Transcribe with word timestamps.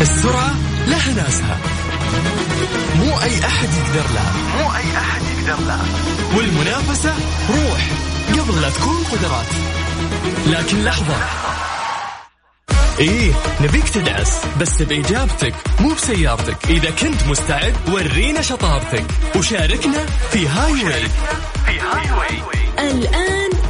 السرعة 0.00 0.54
لها 0.86 1.14
ناسها. 1.14 1.58
مو 2.96 3.20
أي 3.20 3.46
أحد 3.46 3.68
يقدر 3.68 4.06
لها 4.14 4.32
مو 4.56 4.76
أي 4.76 4.96
أحد 4.98 5.22
يقدر 5.22 5.64
لها 5.64 5.84
والمنافسة 6.36 7.14
روح 7.50 7.88
قبل 8.32 8.62
لا 8.62 8.70
تكون 8.70 9.04
قدرات. 9.12 9.46
لكن 10.46 10.84
لحظة. 10.84 11.16
إيه 12.98 13.32
نبيك 13.60 13.88
تدعس 13.88 14.40
بس 14.60 14.82
بإجابتك 14.82 15.54
مو 15.80 15.94
بسيارتك. 15.94 16.70
إذا 16.70 16.90
كنت 16.90 17.26
مستعد 17.28 17.74
ورينا 17.88 18.42
شطارتك. 18.42 19.04
وشاركنا 19.36 20.06
في 20.30 20.48
Highway 20.48 21.08
في 21.66 21.80
Highway 21.80 22.90
الآن 22.90 23.39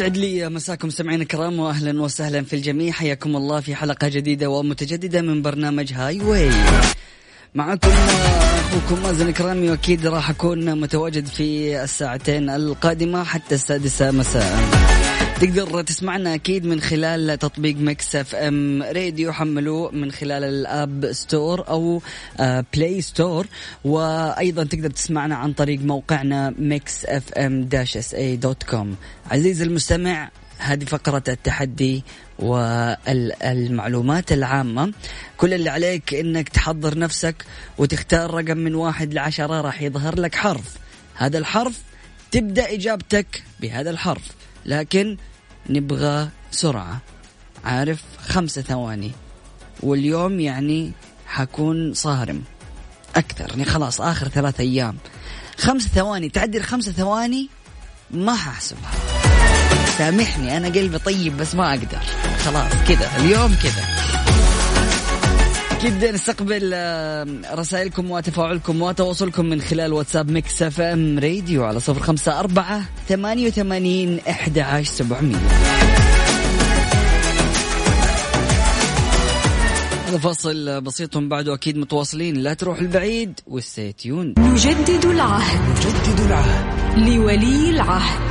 يسعد 0.00 0.16
لي 0.16 0.48
مساكم 0.48 0.90
سمعين 0.90 1.22
الكرام 1.22 1.58
واهلا 1.58 2.02
وسهلا 2.02 2.42
في 2.42 2.56
الجميع. 2.56 2.92
حياكم 2.92 3.36
الله 3.36 3.60
في 3.60 3.74
حلقة 3.74 4.08
جديدة 4.08 4.50
ومتجددة 4.50 5.22
من 5.22 5.42
برنامج 5.42 5.92
Highway. 5.92 6.50
معكم 7.54 7.90
أخوكم 7.90 9.02
مازن 9.02 9.30
كرامي 9.30 9.70
وأكيد 9.70 10.06
راح 10.06 10.30
أكون 10.30 10.80
متواجد 10.80 11.26
في 11.26 11.82
الساعتين 11.82 12.50
القادمة 12.50 13.24
حتى 13.24 13.54
السادسة 13.54 14.10
مساء. 14.10 14.58
تقدر 15.40 15.82
تسمعنا 15.82 16.34
أكيد 16.34 16.66
من 16.66 16.80
خلال 16.80 17.38
تطبيق 17.38 17.76
Mix 17.76 18.16
FM 18.16 18.82
Radio 18.82 19.32
حملوه 19.32 19.90
من 19.90 20.12
خلال 20.12 20.44
ال 20.44 20.61
App 20.61 21.12
Store 21.12 21.68
أو 21.68 22.02
Play 22.74 22.96
آه، 22.96 23.00
Store. 23.00 23.46
وأيضا 23.84 24.64
تقدر 24.64 24.90
تسمعنا 24.90 25.36
عن 25.36 25.52
طريق 25.52 25.80
موقعنا 25.80 26.54
Mix 26.58 27.04
FM 27.04 27.64
dash 27.64 27.96
SA 27.96 28.14
dot 28.14 28.62
com 28.62 28.96
عزيزي 29.30 29.64
المستمع 29.64 30.30
هذه 30.58 30.84
فقرة 30.84 31.22
التحدي 31.28 32.04
والمعلومات 32.38 34.32
العامة. 34.32 34.92
كل 35.36 35.54
اللي 35.54 35.70
عليك 35.70 36.14
إنك 36.14 36.48
تحضر 36.48 36.98
نفسك 36.98 37.44
وتختار 37.78 38.34
رقم 38.34 38.58
من 38.58 38.74
واحد 38.74 39.14
لعشرة 39.14 39.60
راح 39.60 39.82
يظهر 39.82 40.20
لك 40.20 40.34
حرف. 40.34 40.76
هذا 41.14 41.38
الحرف 41.38 41.82
تبدأ 42.30 42.74
إجابتك 42.74 43.42
بهذا 43.60 43.90
الحرف. 43.90 44.39
لكن 44.66 45.16
نبغى 45.70 46.28
سرعة. 46.50 47.00
عارف؟ 47.64 48.02
خمسة 48.22 48.62
ثواني. 48.62 49.12
واليوم 49.80 50.40
يعني 50.40 50.92
حكون 51.26 51.94
صارم. 51.94 52.42
أكثر. 53.16 53.48
يعني 53.50 53.64
خلاص 53.64 54.00
آخر 54.00 54.28
ثلاثة 54.28 54.62
أيام. 54.62 54.96
خمس 55.58 55.82
ثواني. 55.82 56.28
تعدي 56.28 56.58
الخمسة 56.58 56.92
ثواني؟ 56.92 57.48
ما 58.10 58.34
ححسبها. 58.34 58.90
سامحني 59.98 60.56
أنا 60.56 60.68
قلبي 60.68 60.98
طيب 60.98 61.36
بس 61.36 61.54
ما 61.54 61.70
أقدر. 61.70 62.02
خلاص 62.44 62.72
كذا. 62.88 63.16
اليوم 63.16 63.54
كذا. 63.62 63.89
أكيد 65.80 66.04
نستقبل 66.04 66.74
رسائلكم 67.54 68.10
وتفاعلكم 68.10 68.82
وتواصلكم 68.82 69.46
من 69.46 69.60
خلال 69.60 69.92
واتساب 69.92 70.30
Mix 70.30 70.62
FM 70.62 71.18
Radio 71.18 71.64
على 71.64 71.80
صفر 71.80 72.00
خمسة 72.00 72.40
أربعة 72.40 72.82
ثمانية 73.08 73.46
وثمانين 73.46 74.20
إحدى 74.28 74.60
عشر 74.60 74.92
سبعمية. 74.92 75.36
هذا 80.08 80.18
فاصل 80.18 80.80
بسيط 80.80 81.18
بعده 81.18 81.54
أكيد 81.54 81.76
متواصلين. 81.76 82.36
لا 82.36 82.54
تروح 82.54 82.78
البعيد 82.78 83.40
و 83.46 83.55
stay 83.55 83.90
tuned 83.90 84.34
نجدد 84.38 85.04
العهد. 85.04 85.60
نجدد 85.70 86.20
العهد. 86.20 86.98
لولي 86.98 87.70
العهد. 87.70 88.29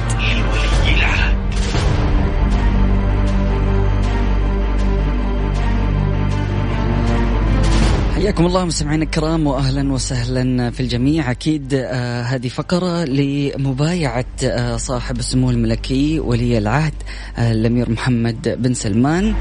حياكم 8.29 8.45
الله 8.45 8.65
مستمعينا 8.65 9.03
الكرام 9.03 9.47
واهلا 9.47 9.93
وسهلا 9.93 10.71
في 10.71 10.79
الجميع. 10.79 11.31
أكيد 11.31 11.73
آه 11.73 12.21
هذه 12.21 12.47
فقرة 12.47 13.05
لمبايعة 13.05 14.25
آه 14.43 14.77
صاحب 14.77 15.19
السمو 15.19 15.49
الملكي 15.49 16.19
ولي 16.19 16.57
العهد 16.57 16.93
آه 17.37 17.51
الأمير 17.51 17.89
محمد 17.91 18.55
بن 18.61 18.73
سلمان 18.73 19.35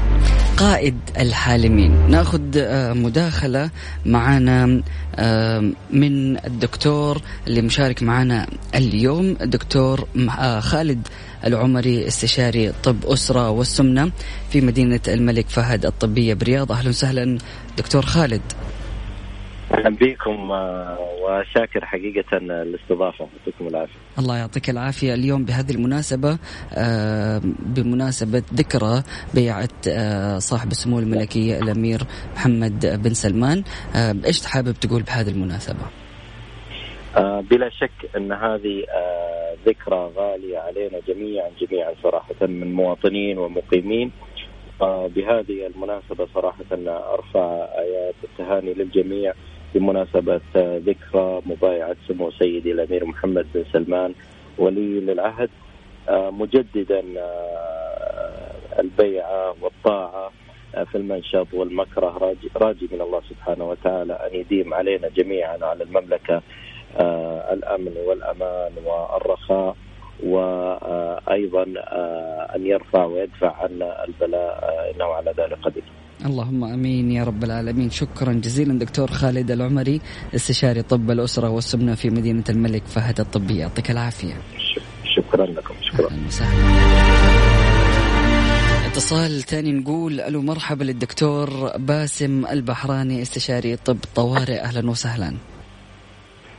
قائد 0.57 0.95
الحالمين. 1.17 2.09
نأخذ 2.09 2.41
آه 2.57 2.93
مداخلة 2.93 3.69
معنا 4.05 4.81
آه 5.15 5.71
من 5.91 6.45
الدكتور 6.45 7.21
اللي 7.47 7.61
مشارك 7.61 8.03
معنا 8.03 8.47
اليوم 8.75 9.37
الدكتور 9.41 10.07
آه 10.39 10.59
خالد 10.59 11.07
العمري 11.45 12.07
استشاري 12.07 12.73
طب 12.83 13.05
أسرة 13.05 13.49
والسمنة 13.49 14.11
في 14.51 14.61
مدينة 14.61 14.99
الملك 15.07 15.49
فهد 15.49 15.85
الطبية 15.85 16.33
برياض. 16.33 16.71
أهلا 16.71 16.89
وسهلا 16.89 17.37
دكتور 17.77 18.05
خالد. 18.05 18.41
أهلا 19.79 19.95
بكم 19.95 20.51
آه، 20.51 20.97
وشاكر 21.21 21.85
حقيقة 21.85 22.37
الاستضافة. 22.37 23.27
يعطيكم 23.37 23.67
العافية. 23.67 23.99
الله 24.19 24.37
يعطيك 24.37 24.69
العافية. 24.69 25.13
اليوم 25.13 25.45
بهذه 25.45 25.71
المناسبة 25.71 26.37
آه، 26.77 27.41
بمناسبة 27.59 28.43
ذكرى 28.53 29.03
بيعة 29.33 29.69
آه، 29.89 30.37
صاحب 30.37 30.71
السمو 30.71 30.99
الملكي 30.99 31.59
الأمير 31.59 31.99
محمد 32.35 33.01
بن 33.03 33.13
سلمان. 33.13 33.63
إيش 34.25 34.45
حابب 34.45 34.71
تقول 34.71 35.03
بهذه 35.03 35.29
المناسبة؟ 35.29 35.85
بلا 37.51 37.69
شك 37.69 38.15
إن 38.17 38.31
هذه 38.31 38.83
ذكرى 39.65 40.11
غالية 40.17 40.57
علينا 40.57 40.99
جميعا 41.07 41.49
جميعا 41.61 41.93
صراحة 42.03 42.35
من 42.41 42.73
مواطنين 42.73 43.37
ومقيمين. 43.37 44.11
بهذه 45.15 45.67
المناسبة 45.67 46.27
صراحة 46.33 46.65
أرفع 47.13 47.67
آيات 47.77 48.15
التهاني 48.23 48.73
للجميع. 48.73 49.33
بمناسبة 49.75 50.41
ذكرى 50.57 51.41
مبايعة 51.45 51.95
سمو 52.07 52.31
سيدي 52.31 52.71
الأمير 52.71 53.05
محمد 53.05 53.45
بن 53.53 53.63
سلمان 53.73 54.13
ولي 54.57 54.99
للعهد 54.99 55.49
آه، 56.09 56.29
مجددا 56.29 57.03
آه، 57.17 58.51
البيعة 58.79 59.55
والطاعة 59.61 60.31
آه، 60.75 60.83
في 60.83 60.95
المنشط 60.95 61.47
والمكره 61.53 62.37
راجي 62.55 62.89
من 62.91 63.01
الله 63.01 63.21
سبحانه 63.29 63.69
وتعالى 63.69 64.13
أن 64.13 64.39
يديم 64.39 64.73
علينا 64.73 65.09
جميعا 65.09 65.57
على 65.61 65.83
المملكة 65.83 66.41
الأمن 67.51 67.97
والأمان 68.07 68.71
والرخاء 68.85 69.75
وأيضا 70.23 71.65
أن 72.55 72.65
يرفع 72.67 73.05
ويدفع 73.05 73.55
عنا 73.63 74.05
البلاء 74.05 74.91
إنه 74.95 75.05
على 75.05 75.33
ذلك 75.37 75.57
قدير. 75.61 75.83
اللهم 76.25 76.63
آمين 76.63 77.11
يا 77.11 77.23
رب 77.23 77.43
العالمين. 77.43 77.89
شكرا 77.89 78.33
جزيلا 78.33 78.79
دكتور 78.79 79.11
خالد 79.11 79.51
العمري 79.51 80.01
استشاري 80.35 80.81
طب 80.81 81.11
الأسرة 81.11 81.49
والسمنة 81.49 81.95
في 81.95 82.09
مدينة 82.09 82.43
الملك 82.49 82.83
فهد 82.85 83.19
الطبيه 83.19 83.59
يعطيك 83.59 83.91
العافية. 83.91 84.33
شكرا 85.15 85.45
لكم 85.45 85.73
شكرا. 85.81 86.09
اتصال 88.91 89.43
ثاني 89.43 89.71
نقول 89.71 90.21
ألو 90.21 90.41
مرحبا 90.41 90.83
للدكتور 90.83 91.77
باسم 91.77 92.45
البحراني 92.45 93.21
استشاري 93.21 93.75
طب 93.75 93.97
طوارئ. 94.15 94.59
أهلا 94.59 94.89
وسهلا. 94.89 95.33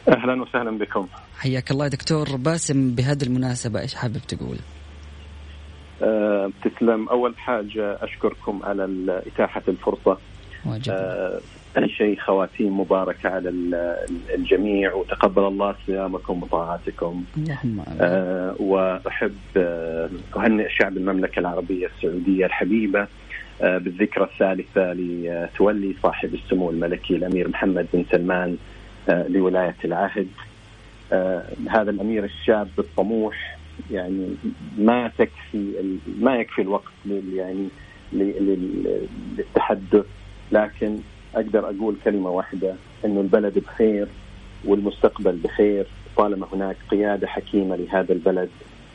أهلا 0.08 0.42
وسهلا 0.42 0.78
بكم. 0.78 1.06
حياك 1.38 1.70
الله 1.70 1.88
دكتور 1.88 2.36
باسم 2.36 2.94
بهذه 2.94 3.22
المناسبة. 3.22 3.80
إيش 3.80 3.94
حابب 3.94 4.20
تقول؟ 4.28 4.56
أه 6.02 6.50
تسلم. 6.64 7.08
أول 7.08 7.38
حاجة 7.38 7.98
أشكركم 8.04 8.60
على 8.64 9.22
إتاحة 9.26 9.62
الفرصة. 9.68 10.18
أه 10.92 11.40
شيء 11.86 12.18
خواتيم 12.18 12.80
مباركة 12.80 13.28
على 13.28 13.48
الجميع 14.34 14.94
وتقبل 14.94 15.42
الله 15.46 15.74
صيامكم 15.86 16.42
وطاعاتكم. 16.42 17.24
أه 18.00 18.54
وأحب 18.58 19.36
آه، 19.56 20.08
أهنئ 20.36 20.68
شعب 20.68 20.96
المملكة 20.96 21.40
العربية 21.40 21.86
السعودية 21.86 22.46
الحبيبة 22.46 23.06
آه، 23.62 23.78
بالذكرى 23.78 24.24
الثالثة 24.24 24.92
لتولي 24.92 25.94
صاحب 26.02 26.34
السمو 26.34 26.70
الملكي 26.70 27.16
الأمير 27.16 27.48
محمد 27.48 27.86
بن 27.92 28.04
سلمان 28.10 28.56
آه، 29.08 29.28
لولاية 29.28 29.76
العهد. 29.84 30.28
هذا 31.70 31.90
الأمير 31.90 32.24
الشاب 32.24 32.68
الطموح 32.78 33.58
يعني 33.90 34.34
ما 34.78 35.08
تكفي 35.18 35.98
ما 36.20 36.36
يكفي 36.36 36.62
الوقت 36.62 36.92
يعني 37.34 37.68
للتحدث 38.12 40.06
لكن 40.52 40.98
أقدر 41.34 41.70
أقول 41.70 41.96
كلمة 42.04 42.30
واحدة 42.30 42.74
إنه 43.04 43.20
البلد 43.20 43.58
بخير 43.58 44.08
والمستقبل 44.64 45.36
بخير 45.36 45.86
طالما 46.16 46.46
هناك 46.52 46.76
قيادة 46.90 47.26
حكيمة 47.26 47.76
لهذا 47.76 48.12
البلد 48.12 48.48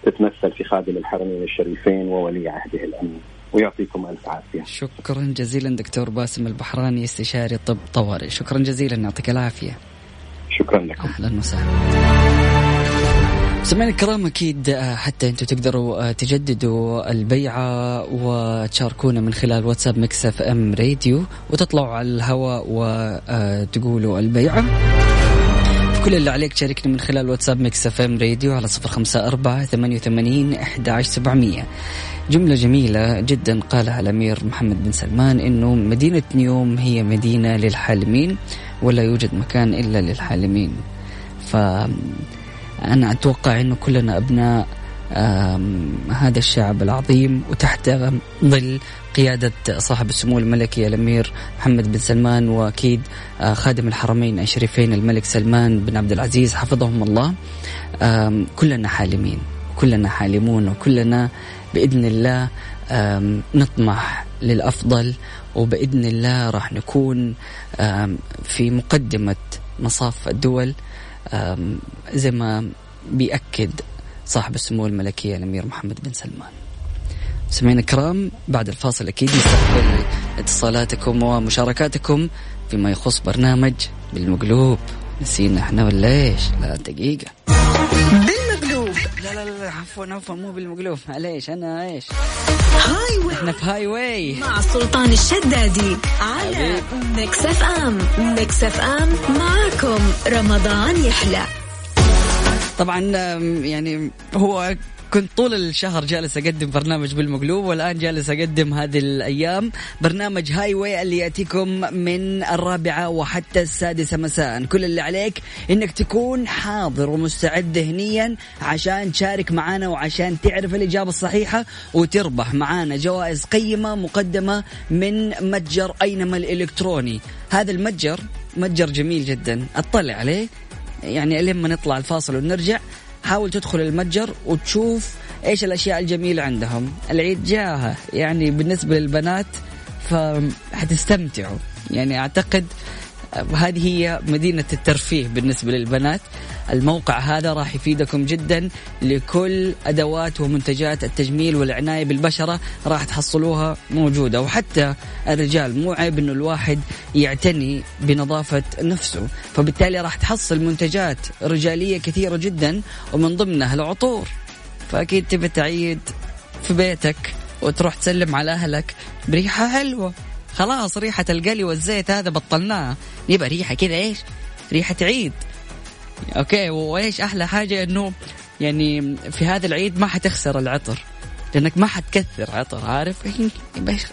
تتمثل 0.04 0.52
في 0.52 0.64
خادم 0.64 0.98
الحرمين 0.98 1.44
الشريفين 1.44 2.08
وولي 2.08 2.50
عهده 2.50 2.84
الأمين 2.84 3.22
ويعطيكم 3.54 4.06
ألف 4.06 4.30
عافية. 4.30 4.64
شكرا 4.64 5.34
جزيلا 5.38 5.76
دكتور 5.76 6.10
باسم 6.10 6.48
البحراني 6.48 7.04
استشاري 7.04 7.58
طب 7.58 7.78
طوارئ، 7.94 8.30
شكرا 8.30 8.58
جزيلا 8.58 8.96
يعطيك 8.96 9.30
العافية. 9.30 9.78
شكرا 10.50 10.80
لكم. 10.80 11.08
أهلا 11.08 11.38
وسهلا. 11.38 12.55
سمعنا 13.66 13.90
الكرام 13.90 14.26
أكيد 14.26 14.70
آه، 14.70 14.96
حتى 14.96 15.30
أنتم 15.30 15.46
تقدروا 15.46 16.10
آه، 16.10 16.12
تجددوا 16.12 17.12
البيعه 17.12 18.04
وتشاركونا 18.14 19.22
من 19.22 19.34
خلال 19.34 19.66
واتساب 19.66 20.00
Mix 20.00 20.26
FM 20.26 20.74
Radio 20.74 21.24
وتطلعوا 21.50 21.94
على 21.94 22.08
الهواء 22.08 22.66
وتقولوا 22.70 24.20
البيعه. 24.20 24.66
كل 26.06 26.16
اللي 26.16 26.30
عليك 26.30 26.54
تشاركني 26.54 26.94
من 26.94 27.00
خلال 27.00 27.30
واتساب 27.30 27.60
Mix 27.62 27.88
FM 27.88 28.18
Radio 28.18 28.54
على 28.54 28.68
صفر 28.68 28.90
خمسة 28.90 29.28
أربعة 29.28 29.66
ثمانية 29.66 29.96
وثمانين 29.96 30.54
أحد 30.54 30.90
عشر 30.90 31.10
سبعمية 31.10 31.66
جملة 32.32 32.56
جميلة 32.56 33.20
جدا 33.20 33.60
قالها 33.60 34.00
الأمير 34.00 34.40
محمد 34.46 34.84
بن 34.84 34.92
سلمان 34.92 35.40
أنه 35.40 35.76
مدينة 35.76 36.24
نيوم 36.36 36.78
هي 36.78 37.04
مدينة 37.04 37.56
للحالمين 37.56 38.38
ولا 38.82 39.04
يوجد 39.04 39.36
مكان 39.36 39.74
إلا 39.74 40.02
للحالمين 40.02 40.72
فأنا 42.78 43.12
أتوقع 43.12 43.62
أنه 43.62 43.76
كلنا 43.76 44.18
أبناء 44.18 44.68
هذا 46.12 46.40
الشعب 46.40 46.82
العظيم 46.82 47.44
وتحت 47.50 47.90
ظل 48.46 48.80
قيادة 49.16 49.52
صاحب 49.78 50.10
السمو 50.10 50.40
الملكي 50.40 50.88
الأمير 50.88 51.32
محمد 51.60 51.92
بن 51.92 52.00
سلمان 52.00 52.50
وأكيد 52.50 53.02
آه، 53.42 53.54
خادم 53.54 53.88
الحرمين 53.88 54.40
الشريفين 54.40 54.94
الملك 54.94 55.26
سلمان 55.26 55.80
بن 55.80 55.98
عبد 55.98 56.12
العزيز 56.12 56.54
حفظهم 56.54 57.04
الله. 57.04 57.34
كلنا 58.56 58.88
حالمين 58.88 59.40
كلنا 59.76 60.10
حالمون 60.10 60.68
وكلنا 60.68 61.30
بإذن 61.74 62.06
الله 62.06 62.48
نطمح 63.56 64.26
للأفضل 64.42 65.14
وبإذن 65.56 66.06
الله 66.06 66.50
راح 66.50 66.74
نكون 66.74 67.34
في 68.44 68.72
مقدمة 68.72 69.36
مصاف 69.80 70.28
الدول. 70.28 70.74
زي 72.14 72.32
ما 72.32 72.70
بيأكد 73.12 73.72
صاحب 74.26 74.56
السمو 74.56 74.88
الملكي 74.88 75.36
الأمير 75.36 75.66
محمد 75.66 76.00
بن 76.04 76.14
سلمان. 76.14 76.50
سمعنا 77.50 77.80
الكرام 77.80 78.32
بعد 78.48 78.68
الفاصل 78.68 79.08
أكيد 79.08 79.30
نستقبل 79.30 80.06
اتصالاتكم 80.40 81.24
ومشاركاتكم 81.24 82.28
فيما 82.70 82.92
يخص 82.92 83.20
برنامج 83.20 83.74
بالمقلوب. 84.14 84.80
نسينا 85.22 85.60
إحنا 85.60 85.86
ولا 85.86 86.08
إيش؟ 86.08 86.42
لا 86.62 86.76
دقيقة. 86.76 87.32
عفوا 89.68 90.06
عفوا 90.06 90.36
مو 90.36 90.52
بالمقلوب 90.52 91.00
معليش 91.10 91.50
أنا 91.50 91.84
إيش؟ 91.86 92.06
highway 92.86 93.36
إحنا 93.36 93.52
في 93.52 93.66
highway 93.66 94.40
مع 94.40 94.62
سلطان 94.62 95.12
الشدادي 95.14 95.98
على 96.22 96.82
ميكس 97.16 97.46
اف 97.46 97.64
ام 97.64 97.98
ميكس 98.18 98.64
اف 98.64 98.80
ام 98.82 99.10
معاكم. 99.40 100.00
رمضان 100.28 101.06
يحلى. 101.06 101.46
طبعا 102.78 103.00
يعني 103.66 104.12
هو 104.36 104.76
كنت 105.14 105.30
طول 105.38 105.54
الشهر 105.54 106.06
جالس 106.06 106.38
أقدم 106.38 106.70
برنامج 106.70 107.14
بالمقلوب 107.14 107.66
والآن 107.66 107.98
جالس 107.98 108.30
أقدم 108.30 108.74
هذه 108.74 109.00
الأيام 109.00 109.72
برنامج 110.02 110.52
highway 110.52 111.02
اللي 111.02 111.18
يأتيكم 111.18 111.68
من 111.94 112.44
الرابعة 112.44 113.10
وحتى 113.10 113.62
السادسة 113.62 114.18
مساء. 114.18 114.64
كل 114.66 114.86
اللي 114.86 115.02
عليك 115.02 115.42
إنك 115.70 115.92
تكون 115.92 116.48
حاضر 116.48 117.10
ومستعد 117.10 117.78
ذهنيا 117.78 118.36
عشان 118.62 119.12
تشارك 119.12 119.52
معنا 119.52 119.88
وعشان 119.88 120.38
تعرف 120.44 120.76
الإجابة 120.76 121.10
الصحيحة 121.10 121.66
وتربح 121.94 122.54
معنا 122.54 122.98
جوائز 122.98 123.46
قيمة 123.46 123.96
مقدمة 123.96 124.64
من 124.90 125.30
متجر 125.30 125.94
أينما 126.02 126.38
الإلكتروني. 126.38 127.22
هذا 127.50 127.72
المتجر 127.72 128.20
متجر 128.58 128.90
جميل 128.90 129.26
جدا. 129.26 129.66
أطلع 129.76 130.14
عليه. 130.14 130.48
يعني 131.04 131.42
لما 131.42 131.68
نطلع 131.68 131.98
الفاصل 131.98 132.36
ونرجع. 132.36 132.80
حاول 133.26 133.50
تدخل 133.50 133.80
المتجر 133.80 134.34
وتشوف 134.46 135.14
إيش 135.46 135.64
الأشياء 135.64 136.00
الجميلة 136.00 136.44
عندهم. 136.44 136.94
العيد 137.12 137.44
جاها 137.44 137.96
يعني 138.14 138.52
بالنسبة 138.52 139.00
للبنات 139.00 139.46
فحتستمتعوا. 140.10 141.58
يعني 141.92 142.20
أعتقد 142.20 142.66
هذه 143.56 143.88
هي 143.88 144.20
مدينة 144.28 144.66
الترفيه 144.74 145.28
بالنسبة 145.28 145.72
للبنات. 145.72 146.22
الموقع 146.72 147.20
هذا 147.20 147.54
راح 147.54 147.76
يفيدكم 147.76 148.26
جدا 148.26 148.70
لكل 149.02 149.74
أدوات 149.86 150.42
ومنتجات 150.42 151.04
التجميل 151.04 151.56
والعناية 151.56 152.06
بالبشرة 152.06 152.60
راح 152.86 153.04
تحصلوها 153.04 153.78
موجودة. 153.92 154.42
وحتى 154.42 154.94
الرجال 155.28 155.80
مو 155.80 155.94
عيب 155.94 156.20
أنه 156.20 156.32
الواحد 156.32 156.80
يعتني 157.16 157.84
بنظافة 158.02 158.64
نفسه. 158.82 159.28
فبالتالي 159.54 160.02
راح 160.02 160.16
تحصل 160.16 160.60
منتجات 160.60 161.18
رجالية 161.42 161.98
كثيرة 161.98 162.38
جدا 162.38 162.82
ومن 163.14 163.36
ضمنها 163.36 163.74
العطور. 163.74 164.28
فأكيد 164.92 165.26
تبي 165.28 165.48
تعيد 165.48 166.00
في 166.64 166.74
بيتك 166.74 167.36
وتروح 167.62 167.96
تسلم 167.96 168.36
على 168.36 168.52
أهلك 168.52 168.96
بريحة 169.28 169.68
حلوة. 169.68 170.14
خلاص 170.56 170.98
ريحة 170.98 171.26
القلي 171.30 171.64
والزيت 171.64 172.12
هذا 172.12 172.30
بطلناها. 172.30 172.96
يبقى 173.30 173.50
ريحة 173.50 173.76
كذا 173.76 173.96
إيش؟ 173.96 174.18
ريحة 174.74 174.96
عيد. 175.02 175.34
أوكي 176.36 176.70
وإيش 176.70 177.22
أحلى 177.22 177.48
حاجة؟ 177.48 177.84
إنه 177.84 178.14
يعني 178.62 179.16
في 179.32 179.46
هذا 179.46 179.66
العيد 179.66 180.00
ما 180.00 180.08
حتخسر 180.08 180.60
العطر. 180.60 181.04
لأنك 181.56 181.78
ما 181.78 181.88
حتكثر 181.88 182.52
عطر 182.54 182.86
عارف؟ 182.86 183.16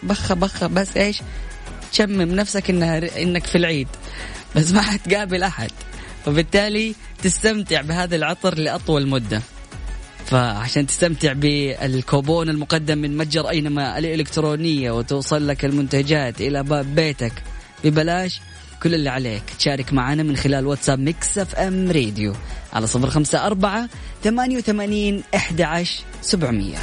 بخ 0.03 0.33
بخ 0.33 0.65
بس 0.65 0.97
إيش؟ 0.97 1.21
تشمم 1.93 2.35
نفسك 2.35 2.71
إنها 2.71 3.23
إنك 3.23 3.47
في 3.47 3.59
العيد. 3.59 3.89
بس 4.57 4.73
ما 4.73 4.83
حتقابل 4.83 5.43
أحد. 5.43 5.71
فبالتالي 6.27 6.95
تستمتع 7.23 7.81
بهذا 7.81 8.17
العطر 8.17 8.59
لأطول 8.59 9.09
مدة. 9.09 9.43
فعشان 10.33 10.87
تستمتع 10.87 11.33
بالكوبون 11.33 12.49
المقدم 12.49 12.99
من 12.99 13.17
متجر 13.17 13.49
أينما 13.49 13.99
الإلكترونية 13.99 14.91
وتوصل 14.91 15.49
لك 15.49 15.65
المنتجات 15.65 16.41
إلى 16.41 16.63
باب 16.63 16.95
بيتك 16.95 17.33
ببلاش 17.85 18.41
كل 18.83 18.95
اللي 18.95 19.11
عليك. 19.11 19.43
تشارك 19.59 19.93
معنا 19.93 20.23
من 20.23 20.37
خلال 20.37 20.67
واتساب 20.67 20.99
ميكس 20.99 21.39
اف 21.39 21.55
ام 21.55 21.91
راديو 21.91 22.33
على 22.73 22.87
صفر 22.87 23.11
خمسة 23.11 23.47
أربعة 23.47 23.89
ثمانية 24.25 24.57
وثمانين 24.57 25.23
أحد 25.35 25.61
عشر 25.61 26.03
سبعمية. 26.23 26.79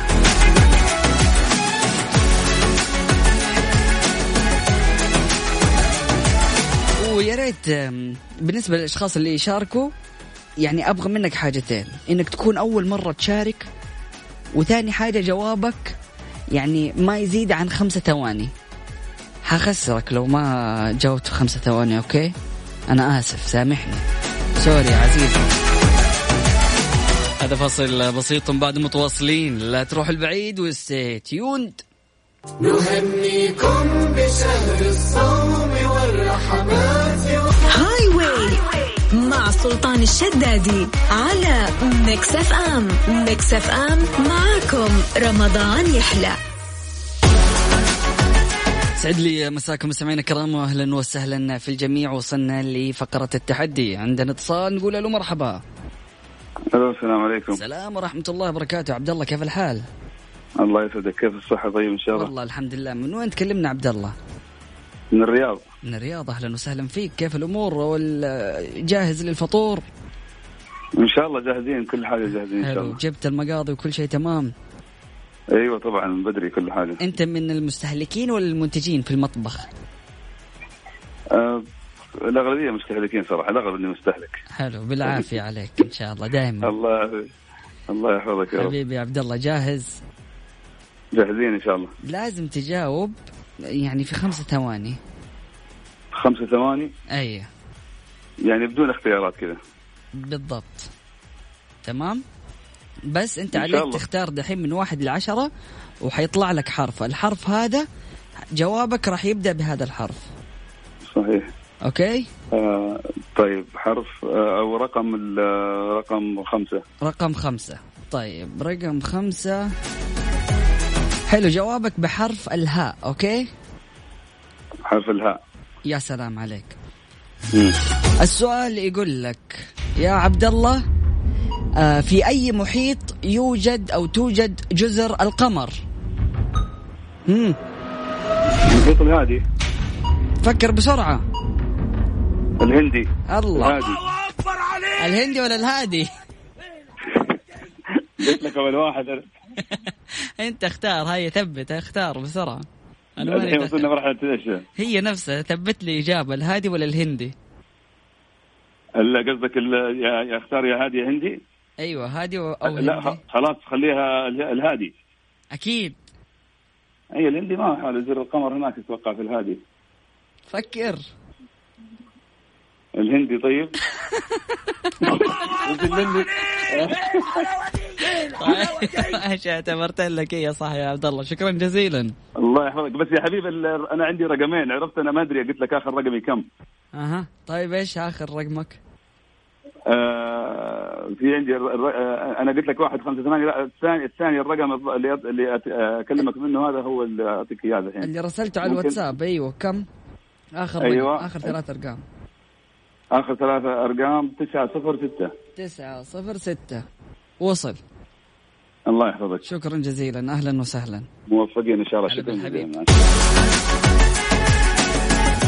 ويا 7.13 7.35
ريت 7.35 7.69
بالنسبة 8.41 8.77
للأشخاص 8.77 9.15
اللي 9.15 9.33
يشاركوا 9.33 9.89
يعني 10.59 10.89
أبغى 10.89 11.09
منك 11.09 11.33
حاجتين. 11.33 11.85
إنك 12.09 12.29
تكون 12.29 12.57
أول 12.57 12.87
مرة 12.87 13.11
تشارك 13.11 13.65
وثاني 14.55 14.91
حاجة 14.91 15.21
جوابك 15.21 15.95
يعني 16.51 16.93
ما 16.97 17.17
يزيد 17.17 17.51
عن 17.51 17.69
خمسة 17.69 17.99
ثواني. 17.99 18.49
حخسرك 19.43 20.13
لو 20.13 20.25
ما 20.25 20.97
جاوبت 21.01 21.27
في 21.27 21.33
خمسة 21.33 21.59
ثواني 21.59 21.97
okay؟ 21.97 22.31
أنا 22.89 23.19
آسف 23.19 23.47
سامحني. 23.47 23.95
sorry 24.63 24.93
عزيزي. 24.93 25.39
هذا 27.41 27.55
فصل 27.55 28.11
بسيط 28.11 28.51
بعد 28.51 28.77
متواصلين. 28.77 29.57
لا 29.57 29.83
تروح 29.83 30.09
البعيد 30.09 30.59
و 30.59 30.71
stay 30.71 31.19
tuned. 31.19 31.81
نهنيكم 32.61 34.13
بشهر 34.15 34.81
الصوم 34.89 35.71
والرحمات 35.91 36.88
سلطان 39.63 40.01
الشدادي 40.01 40.87
على 41.11 41.67
ميكس 42.05 42.35
اف 42.35 42.53
ام. 42.53 42.87
ميكس 43.25 43.53
اف 43.53 43.69
ام 43.69 43.99
معاكم 44.27 44.91
رمضان 45.17 45.95
يحلى. 45.95 46.33
سعد 48.95 49.19
لي 49.19 49.49
مساكم 49.49 49.89
مستمعينا 49.89 50.19
الكرام 50.19 50.55
واهلا 50.55 50.95
وسهلا 50.95 51.57
في 51.57 51.69
الجميع 51.69 52.11
وصلنا 52.11 52.63
لفقرة 52.63 53.29
التحدي. 53.35 53.97
عندنا 53.97 54.31
اتصال 54.31 54.75
نقول 54.75 54.93
له 54.93 55.09
مرحبا. 55.09 55.61
ألو 56.73 56.91
السلام 56.91 57.21
عليكم. 57.21 57.53
السلام 57.53 57.95
ورحمة 57.95 58.23
الله 58.29 58.49
وبركاته. 58.49 58.93
عبد 58.93 59.09
الله 59.09 59.25
كيف 59.25 59.43
الحال؟ 59.43 59.81
الله 60.59 60.85
يسعدك. 60.85 61.15
كيف 61.19 61.33
الصحة؟ 61.33 61.69
طيب 61.69 61.89
إن 61.91 61.97
شاء 61.97 62.15
الله؟ 62.15 62.25
والله 62.25 62.43
الحمد 62.43 62.73
لله. 62.73 62.93
من 62.93 63.13
وين 63.13 63.29
تكلمنا 63.29 63.69
عبد 63.69 63.87
الله؟ 63.87 64.11
من 65.11 65.23
الرياض. 65.23 65.59
من 65.83 65.95
الرياض. 65.95 66.29
أهلا 66.29 66.53
وسهلا 66.53 66.87
فيك. 66.87 67.11
كيف 67.17 67.35
الأمور؟ 67.35 67.97
جاهز 68.77 69.25
للفطور؟ 69.25 69.79
إن 70.97 71.07
شاء 71.07 71.27
الله 71.27 71.39
جاهزين 71.41 71.85
كل 71.85 72.05
حاجة 72.05 72.25
جاهزين 72.25 72.63
إن 72.65 72.73
شاء 72.73 72.83
الله. 72.83 72.97
جبت 72.97 73.25
المقاضي 73.25 73.71
وكل 73.71 73.93
شيء 73.93 74.05
تمام؟ 74.05 74.53
أيوه 75.51 75.79
طبعا 75.79 76.07
من 76.07 76.23
بدري 76.23 76.49
كل 76.49 76.71
حاجة. 76.71 76.97
أنت 77.01 77.21
من 77.21 77.51
المستهلكين 77.51 78.31
ولا 78.31 78.45
المنتجين 78.45 79.01
في 79.01 79.11
المطبخ؟ 79.11 79.65
أه 81.31 81.63
الأغلبية 82.21 82.71
مستهلكين 82.71 83.23
صراحة 83.23 83.49
الأغلب 83.49 83.75
إني 83.75 83.87
مستهلك. 83.87 84.29
حلو. 84.51 84.85
بالعافية 84.85 85.41
عليك 85.49 85.71
إن 85.85 85.91
شاء 85.91 86.13
الله 86.13 86.27
دائما 86.27 86.69
الله 86.69 87.25
الله 87.89 88.15
يحفظك 88.17 88.53
يا 88.53 88.59
رب. 88.59 88.65
حبيبي 88.67 88.97
عبد 88.97 89.17
الله 89.17 89.37
جاهز؟ 89.37 90.01
جاهزين 91.13 91.53
إن 91.53 91.61
شاء 91.61 91.75
الله. 91.75 91.87
لازم 92.03 92.47
تجاوب 92.47 93.11
يعني 93.59 94.03
في 94.03 94.15
خمسة 94.15 94.43
ثواني. 94.43 94.95
خمسة 96.23 96.45
ثواني. 96.45 96.91
أي. 97.11 97.43
يعني 98.45 98.67
بدون 98.67 98.89
اختيارات 98.89 99.35
كذا. 99.35 99.57
بالضبط. 100.13 100.89
تمام؟ 101.83 102.23
بس 103.03 103.39
أنت 103.39 103.55
عليك 103.55 103.75
الله. 103.75 103.91
تختار 103.91 104.29
دحين 104.29 104.61
من 104.61 104.73
واحد 104.73 105.01
لعشرة 105.01 105.51
وحيطلع 106.01 106.51
لك 106.51 106.69
حرف. 106.69 107.03
الحرف 107.03 107.49
هذا 107.49 107.87
جوابك 108.51 109.07
راح 109.07 109.25
يبدأ 109.25 109.51
بهذا 109.51 109.83
الحرف. 109.83 110.17
صحيح. 111.15 111.43
أوكي؟ 111.83 112.25
آه 112.53 112.99
طيب 113.37 113.65
حرف 113.75 114.07
آه 114.25 114.59
أو 114.59 114.77
رقم 114.77 115.39
رقم 115.97 116.43
خمسة. 116.43 116.81
رقم 117.03 117.33
خمسة. 117.33 117.79
طيب 118.11 118.63
رقم 118.63 118.99
خمسة. 118.99 119.69
حلو 121.27 121.47
جوابك 121.47 121.93
بحرف 121.99 122.53
الهاء 122.53 122.97
أوكي؟ 123.03 123.47
حرف 124.83 125.09
الهاء. 125.09 125.48
يا 125.85 125.99
سلام 125.99 126.39
عليك. 126.39 126.65
السؤال 128.21 128.77
يقول 128.77 129.23
لك 129.23 129.67
يا 129.97 130.11
عبد 130.11 130.43
الله 130.43 130.83
آه 131.77 132.01
في 132.01 132.27
أي 132.27 132.51
محيط 132.51 132.97
يوجد 133.23 133.91
أو 133.91 134.05
توجد 134.05 134.61
جزر 134.71 135.21
القمر؟ 135.21 135.69
امم 137.29 137.53
المحيط 138.71 139.01
الهادي. 139.01 139.43
فكر 140.43 140.71
بسرعة. 140.71 141.21
الهندي. 142.61 143.07
الله. 143.29 143.67
الهادي. 143.67 143.95
الهندي 145.05 145.41
ولا 145.41 145.55
الهادي؟ 145.55 146.07
قلت 148.19 148.43
لك 148.43 148.57
أول 148.57 148.75
واحد. 148.75 149.05
أنت 150.39 150.63
اختار 150.63 151.05
هيا 151.05 151.29
ثبت 151.29 151.71
اختار 151.71 152.19
بسرعة. 152.19 152.61
أنا 153.19 153.35
الحين 153.35 153.61
وصلنا 153.61 153.89
مرحله 153.89 154.17
إيش؟ 154.23 154.49
هي 154.75 155.01
نفسها 155.01 155.41
ثبت 155.41 155.83
لي 155.83 155.99
إجابة 155.99 156.33
الهادي 156.33 156.69
ولا 156.69 156.85
الهندي؟ 156.85 157.31
لا 158.95 159.19
قصدك 159.19 159.55
يا 160.01 160.37
أختار 160.37 160.65
يا 160.65 160.85
هادي 160.85 160.97
يا 160.97 161.09
هندي؟ 161.09 161.39
أيوه 161.79 162.07
هادي 162.07 162.39
أو 162.39 162.77
لا 162.77 163.09
هندي. 163.09 163.19
خلاص 163.29 163.57
خليها 163.65 164.27
الهادي 164.27 164.93
أكيد 165.51 165.93
أي 167.15 167.27
الهندي 167.27 167.55
ما 167.55 167.81
حال 167.81 168.05
زر 168.05 168.21
القمر 168.21 168.53
هناك 168.53 168.77
أتوقع 168.77 169.13
في 169.13 169.21
الهادي 169.21 169.59
فكر 170.47 170.99
الهندي 172.95 173.37
طيب 173.37 173.69
إيش 179.31 179.47
اعتبرت 179.47 180.01
لك 180.01 180.33
يا 180.33 180.51
صح 180.51 180.73
يا 180.73 180.85
عبد 180.89 181.05
الله؟ 181.05 181.23
شكرا 181.23 181.51
جزيلا. 181.51 182.11
الله 182.37 182.67
يحفظك. 182.67 182.91
بس 182.91 183.07
يا 183.11 183.21
حبيبي 183.21 183.49
أنا 183.91 184.05
عندي 184.05 184.25
رقمين 184.25 184.71
عرفت؟ 184.71 184.97
أنا 184.97 185.11
ما 185.11 185.21
أدري 185.21 185.43
قلت 185.43 185.61
لك 185.61 185.73
آخر 185.73 185.93
رقمي 185.93 186.21
كم. 186.21 186.43
أها. 186.93 187.25
طيب 187.47 187.73
إيش 187.73 187.97
آخر 187.97 188.25
رقمك؟ 188.29 188.79
آه 189.87 191.09
في 191.19 191.35
عندي 191.35 191.55
آه 191.55 192.35
أنا 192.39 192.51
قلت 192.51 192.67
لك 192.67 192.79
واحد 192.79 193.01
خمسة 193.01 193.23
ثمانية. 193.23 193.45
لا 193.45 193.63
الثاني 193.63 194.05
الثاني 194.05 194.39
الرقم 194.39 194.89
اللي 194.89 195.13
اللي 195.13 195.61
أكلمك 196.01 196.37
منه 196.37 196.69
هذا 196.69 196.81
هو 196.81 197.03
اللي 197.03 197.29
أعطيك 197.29 197.65
إياه 197.65 197.79
الحين. 197.79 198.03
اللي 198.03 198.19
رسلته 198.19 198.61
على 198.61 198.71
الواتساب. 198.71 199.21
أيوه. 199.23 199.53
كم؟ 199.59 199.85
آخر 200.55 200.81
أيوة. 200.83 201.25
آخر 201.25 201.39
ثلاث 201.39 201.69
أرقام. 201.69 201.97
آخر 203.11 203.35
ثلاثة 203.35 203.85
أرقام 203.85 204.27
تسعة 204.39 204.67
صفر 204.67 204.97
ستة. 204.97 205.31
تسعة 205.55 206.03
صفر 206.03 206.37
ستة. 206.37 206.83
وصل. 207.39 207.75
الله 208.89 209.09
يحفظك. 209.09 209.43
شكرا 209.43 209.77
جزيلا. 209.77 210.31
أهلا 210.33 210.59
وسهلا. 210.59 211.01
موفقين 211.27 211.79
إن 211.79 211.85
شاء 211.85 211.99
الله. 211.99 212.15
شكرا 212.15 212.35
جزيلا. 212.35 212.85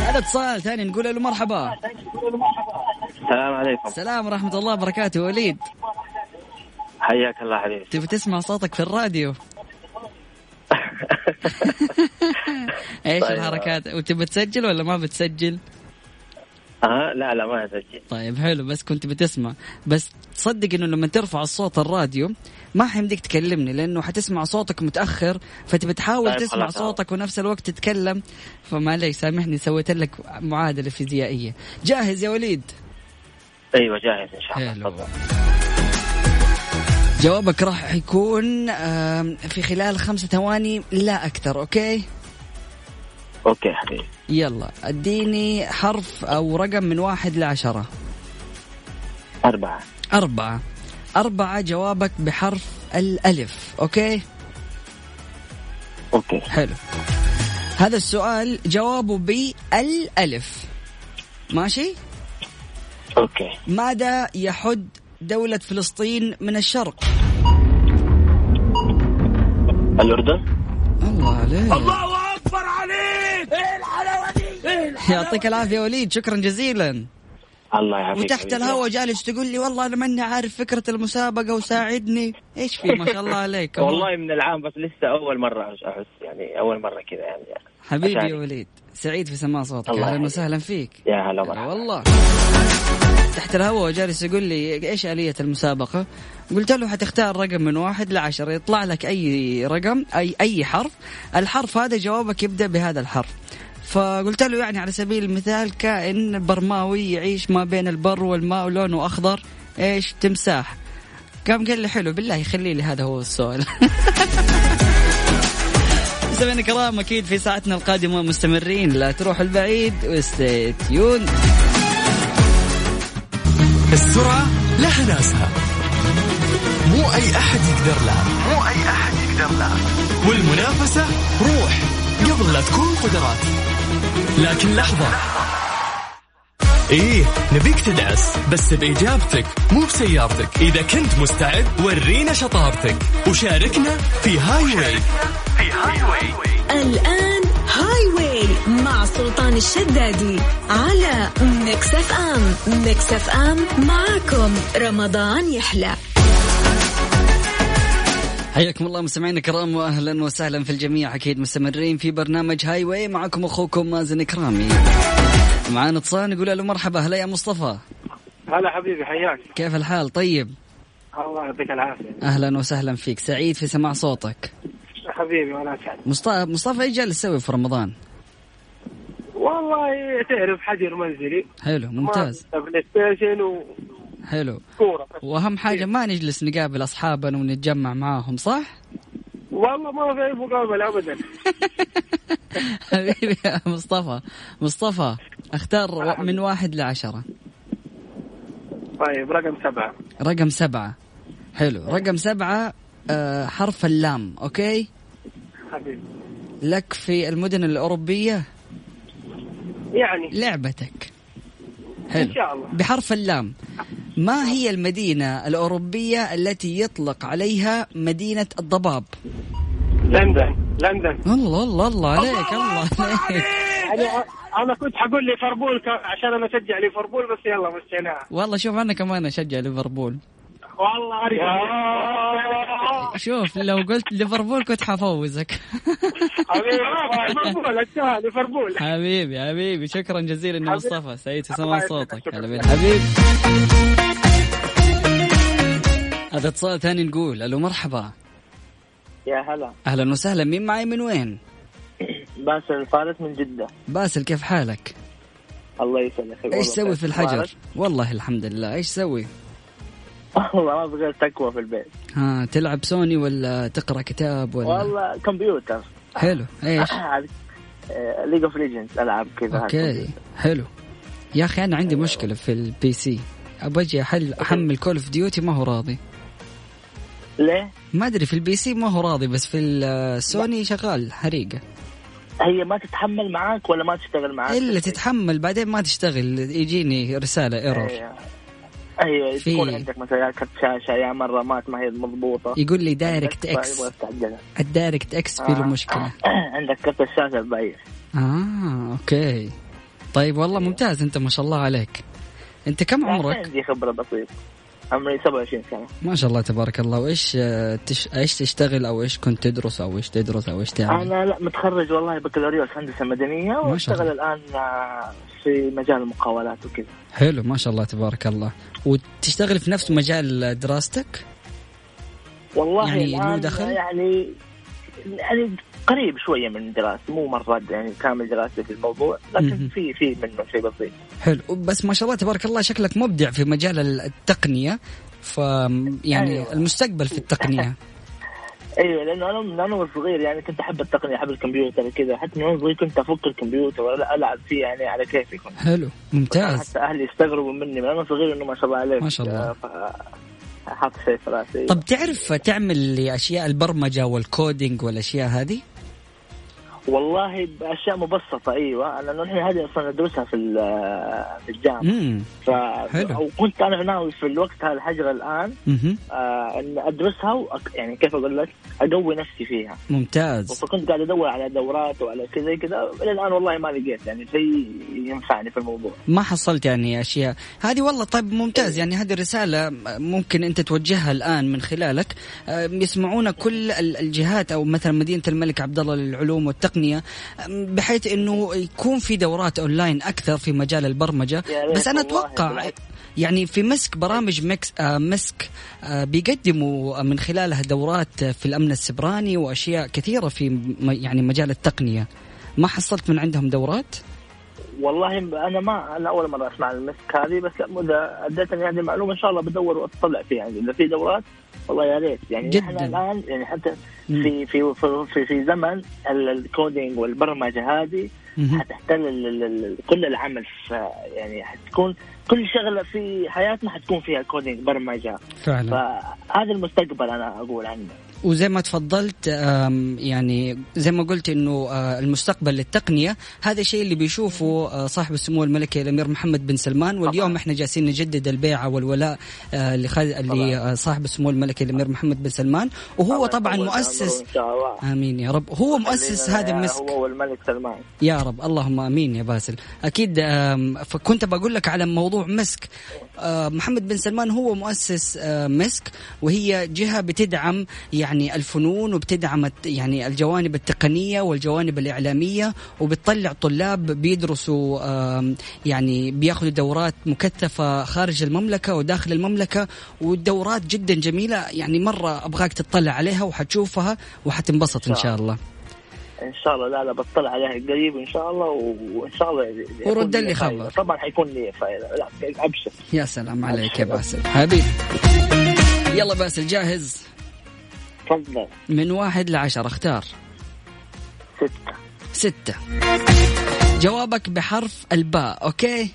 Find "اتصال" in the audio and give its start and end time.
0.20-0.62, 165.98-166.30, 246.50-246.80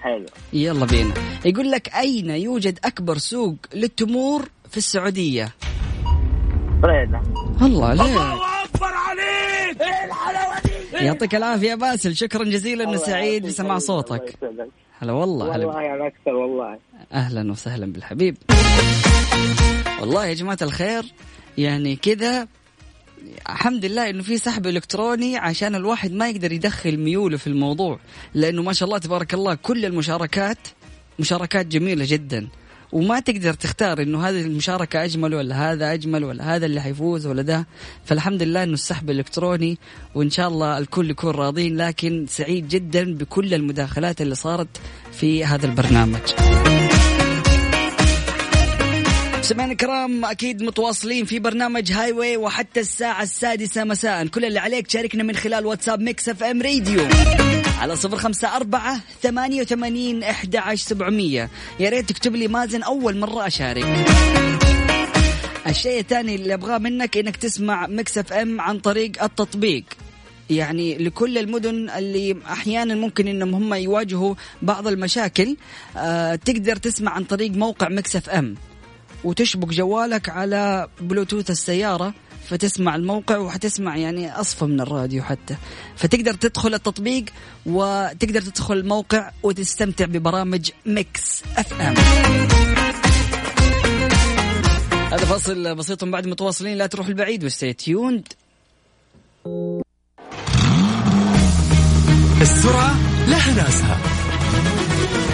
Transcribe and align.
حلو. 0.00 0.26
يلا 0.52 0.86
بينا. 0.86 1.14
يقول 1.44 1.70
لك 1.70 1.94
أين 1.94 2.30
يوجد 2.30 2.78
أكبر 2.84 3.18
سوق 3.18 3.56
للتمور 3.74 4.48
في 4.70 4.76
السعودية؟ 4.76 5.48
بريدة. 6.82 7.22
الله 7.62 7.94
ليه؟ 7.94 8.34
أكبر 8.64 8.92
عليك! 8.92 9.80
إيه 9.80 10.04
الحلاوه 10.04 10.60
دي 11.00 11.04
يعطيك 11.06 11.34
العافية 11.34 11.74
باسل. 11.74 12.16
شكرا 12.16 12.44
جزيلا 12.44 12.84
انه 12.84 12.96
سعيد 12.96 13.46
بسماع 13.46 13.78
صوتك. 13.78 14.34
هلا 15.00 15.12
والله 15.12 15.48
والله 15.48 15.80
يعني 15.82 16.06
أكثر 16.06 16.30
والله. 16.30 16.78
أهلا 17.12 17.50
وسهلا 17.52 17.92
بالحبيب. 17.92 18.36
والله 20.00 20.26
يا 20.26 20.34
جماعة 20.34 20.58
الخير 20.62 21.04
يعني 21.58 21.96
كذا 21.96 22.48
الحمد 23.48 23.84
لله 23.84 24.10
إنه 24.10 24.22
في 24.22 24.38
سحب 24.38 24.66
إلكتروني 24.66 25.36
عشان 25.36 25.74
الواحد 25.74 26.12
ما 26.12 26.28
يقدر 26.28 26.52
يدخل 26.52 26.96
ميوله 26.96 27.36
في 27.36 27.46
الموضوع 27.46 27.98
لأنه 28.34 28.62
ما 28.62 28.72
شاء 28.72 28.86
الله 28.86 28.98
تبارك 28.98 29.34
الله 29.34 29.54
كل 29.54 29.84
المشاركات 29.84 30.58
مشاركات 31.18 31.66
جميلة 31.66 32.04
جدا. 32.08 32.48
وما 32.92 33.20
تقدر 33.20 33.52
تختار 33.54 34.02
إنه 34.02 34.28
هذه 34.28 34.40
المشاركة 34.40 35.04
أجمل 35.04 35.34
ولا 35.34 35.72
هذا 35.72 35.92
أجمل 35.92 36.24
ولا 36.24 36.56
هذا 36.56 36.66
اللي 36.66 36.80
حيفوز 36.80 37.26
ولا 37.26 37.42
ده. 37.42 37.66
فالحمد 38.04 38.42
لله 38.42 38.62
إنه 38.62 38.72
السحب 38.74 39.10
الالكتروني 39.10 39.78
وإن 40.14 40.30
شاء 40.30 40.48
الله 40.48 40.78
الكل 40.78 41.10
يكون 41.10 41.30
راضين 41.30 41.76
لكن 41.76 42.26
سعيد 42.28 42.68
جدا 42.68 43.14
بكل 43.14 43.54
المداخلات 43.54 44.20
اللي 44.20 44.34
صارت 44.34 44.80
في 45.12 45.44
هذا 45.44 45.66
البرنامج. 45.66 46.20
سمعنا 49.50 49.72
الكرام 49.72 50.24
أكيد 50.24 50.62
متواصلين 50.62 51.24
في 51.24 51.38
برنامج 51.38 51.92
Highway 51.92 52.36
وحتى 52.36 52.80
الساعة 52.80 53.22
السادسة 53.22 53.84
مساء. 53.84 54.26
كل 54.26 54.44
اللي 54.44 54.58
عليك 54.58 54.86
تشاركنا 54.86 55.22
من 55.22 55.36
خلال 55.36 55.66
واتساب 55.66 56.00
Mix 56.00 56.28
FM 56.28 56.62
Radio 56.62 57.08
على 57.80 57.96
صفر 57.96 58.16
خمسة 58.16 58.56
أربعة 58.56 59.00
ثمانية 59.22 59.60
وثمانين 59.60 60.22
أحد 60.22 60.56
عشر 60.56 60.88
سبعمية. 60.88 61.50
يا 61.80 61.90
ريت 61.90 62.08
تكتب 62.08 62.36
لي 62.36 62.48
مازن 62.48 62.82
أول 62.82 63.18
مرة 63.18 63.46
أشارك. 63.46 63.84
الشيء 65.66 66.00
الثاني 66.00 66.34
اللي 66.34 66.54
أبغاه 66.54 66.78
منك 66.78 67.16
إنك 67.16 67.36
تسمع 67.36 67.86
Mix 67.86 68.18
FM 68.18 68.60
عن 68.60 68.78
طريق 68.78 69.22
التطبيق. 69.22 69.84
يعني 70.50 70.98
لكل 70.98 71.38
المدن 71.38 71.90
اللي 71.90 72.36
أحيانا 72.46 72.94
ممكن 72.94 73.28
إنهم 73.28 73.54
هم 73.54 73.74
يواجهوا 73.74 74.34
بعض 74.62 74.86
المشاكل 74.86 75.56
آه 75.96 76.34
تقدر 76.34 76.76
تسمع 76.76 77.12
عن 77.12 77.24
طريق 77.24 77.50
موقع 77.50 77.88
Mix 77.88 78.16
FM 78.16 78.54
وتشبك 79.24 79.68
جوالك 79.68 80.28
على 80.28 80.88
بلوتوث 81.00 81.50
السيارة 81.50 82.14
فتسمع 82.48 82.96
الموقع 82.96 83.38
وحتسمع 83.38 83.96
يعني 83.96 84.40
أصفى 84.40 84.64
من 84.64 84.80
الراديو 84.80 85.22
حتى. 85.22 85.56
فتقدر 85.96 86.34
تدخل 86.34 86.74
التطبيق 86.74 87.24
وتقدر 87.66 88.40
تدخل 88.40 88.74
الموقع 88.74 89.30
وتستمتع 89.42 90.04
ببرامج 90.04 90.70
Mix 90.86 91.42
FM 91.56 91.94
هذا 95.12 95.24
فاصل 95.24 95.74
بسيط 95.74 96.04
بعد 96.04 96.26
متواصلين. 96.26 96.78
لا 96.78 96.86
تروح 96.86 97.06
البعيد 97.06 97.44
و 97.44 97.50
stay 97.50 97.72
tuned 97.72 98.28
السرعة 102.40 102.96
لها 103.28 103.54
ناسها 103.54 103.98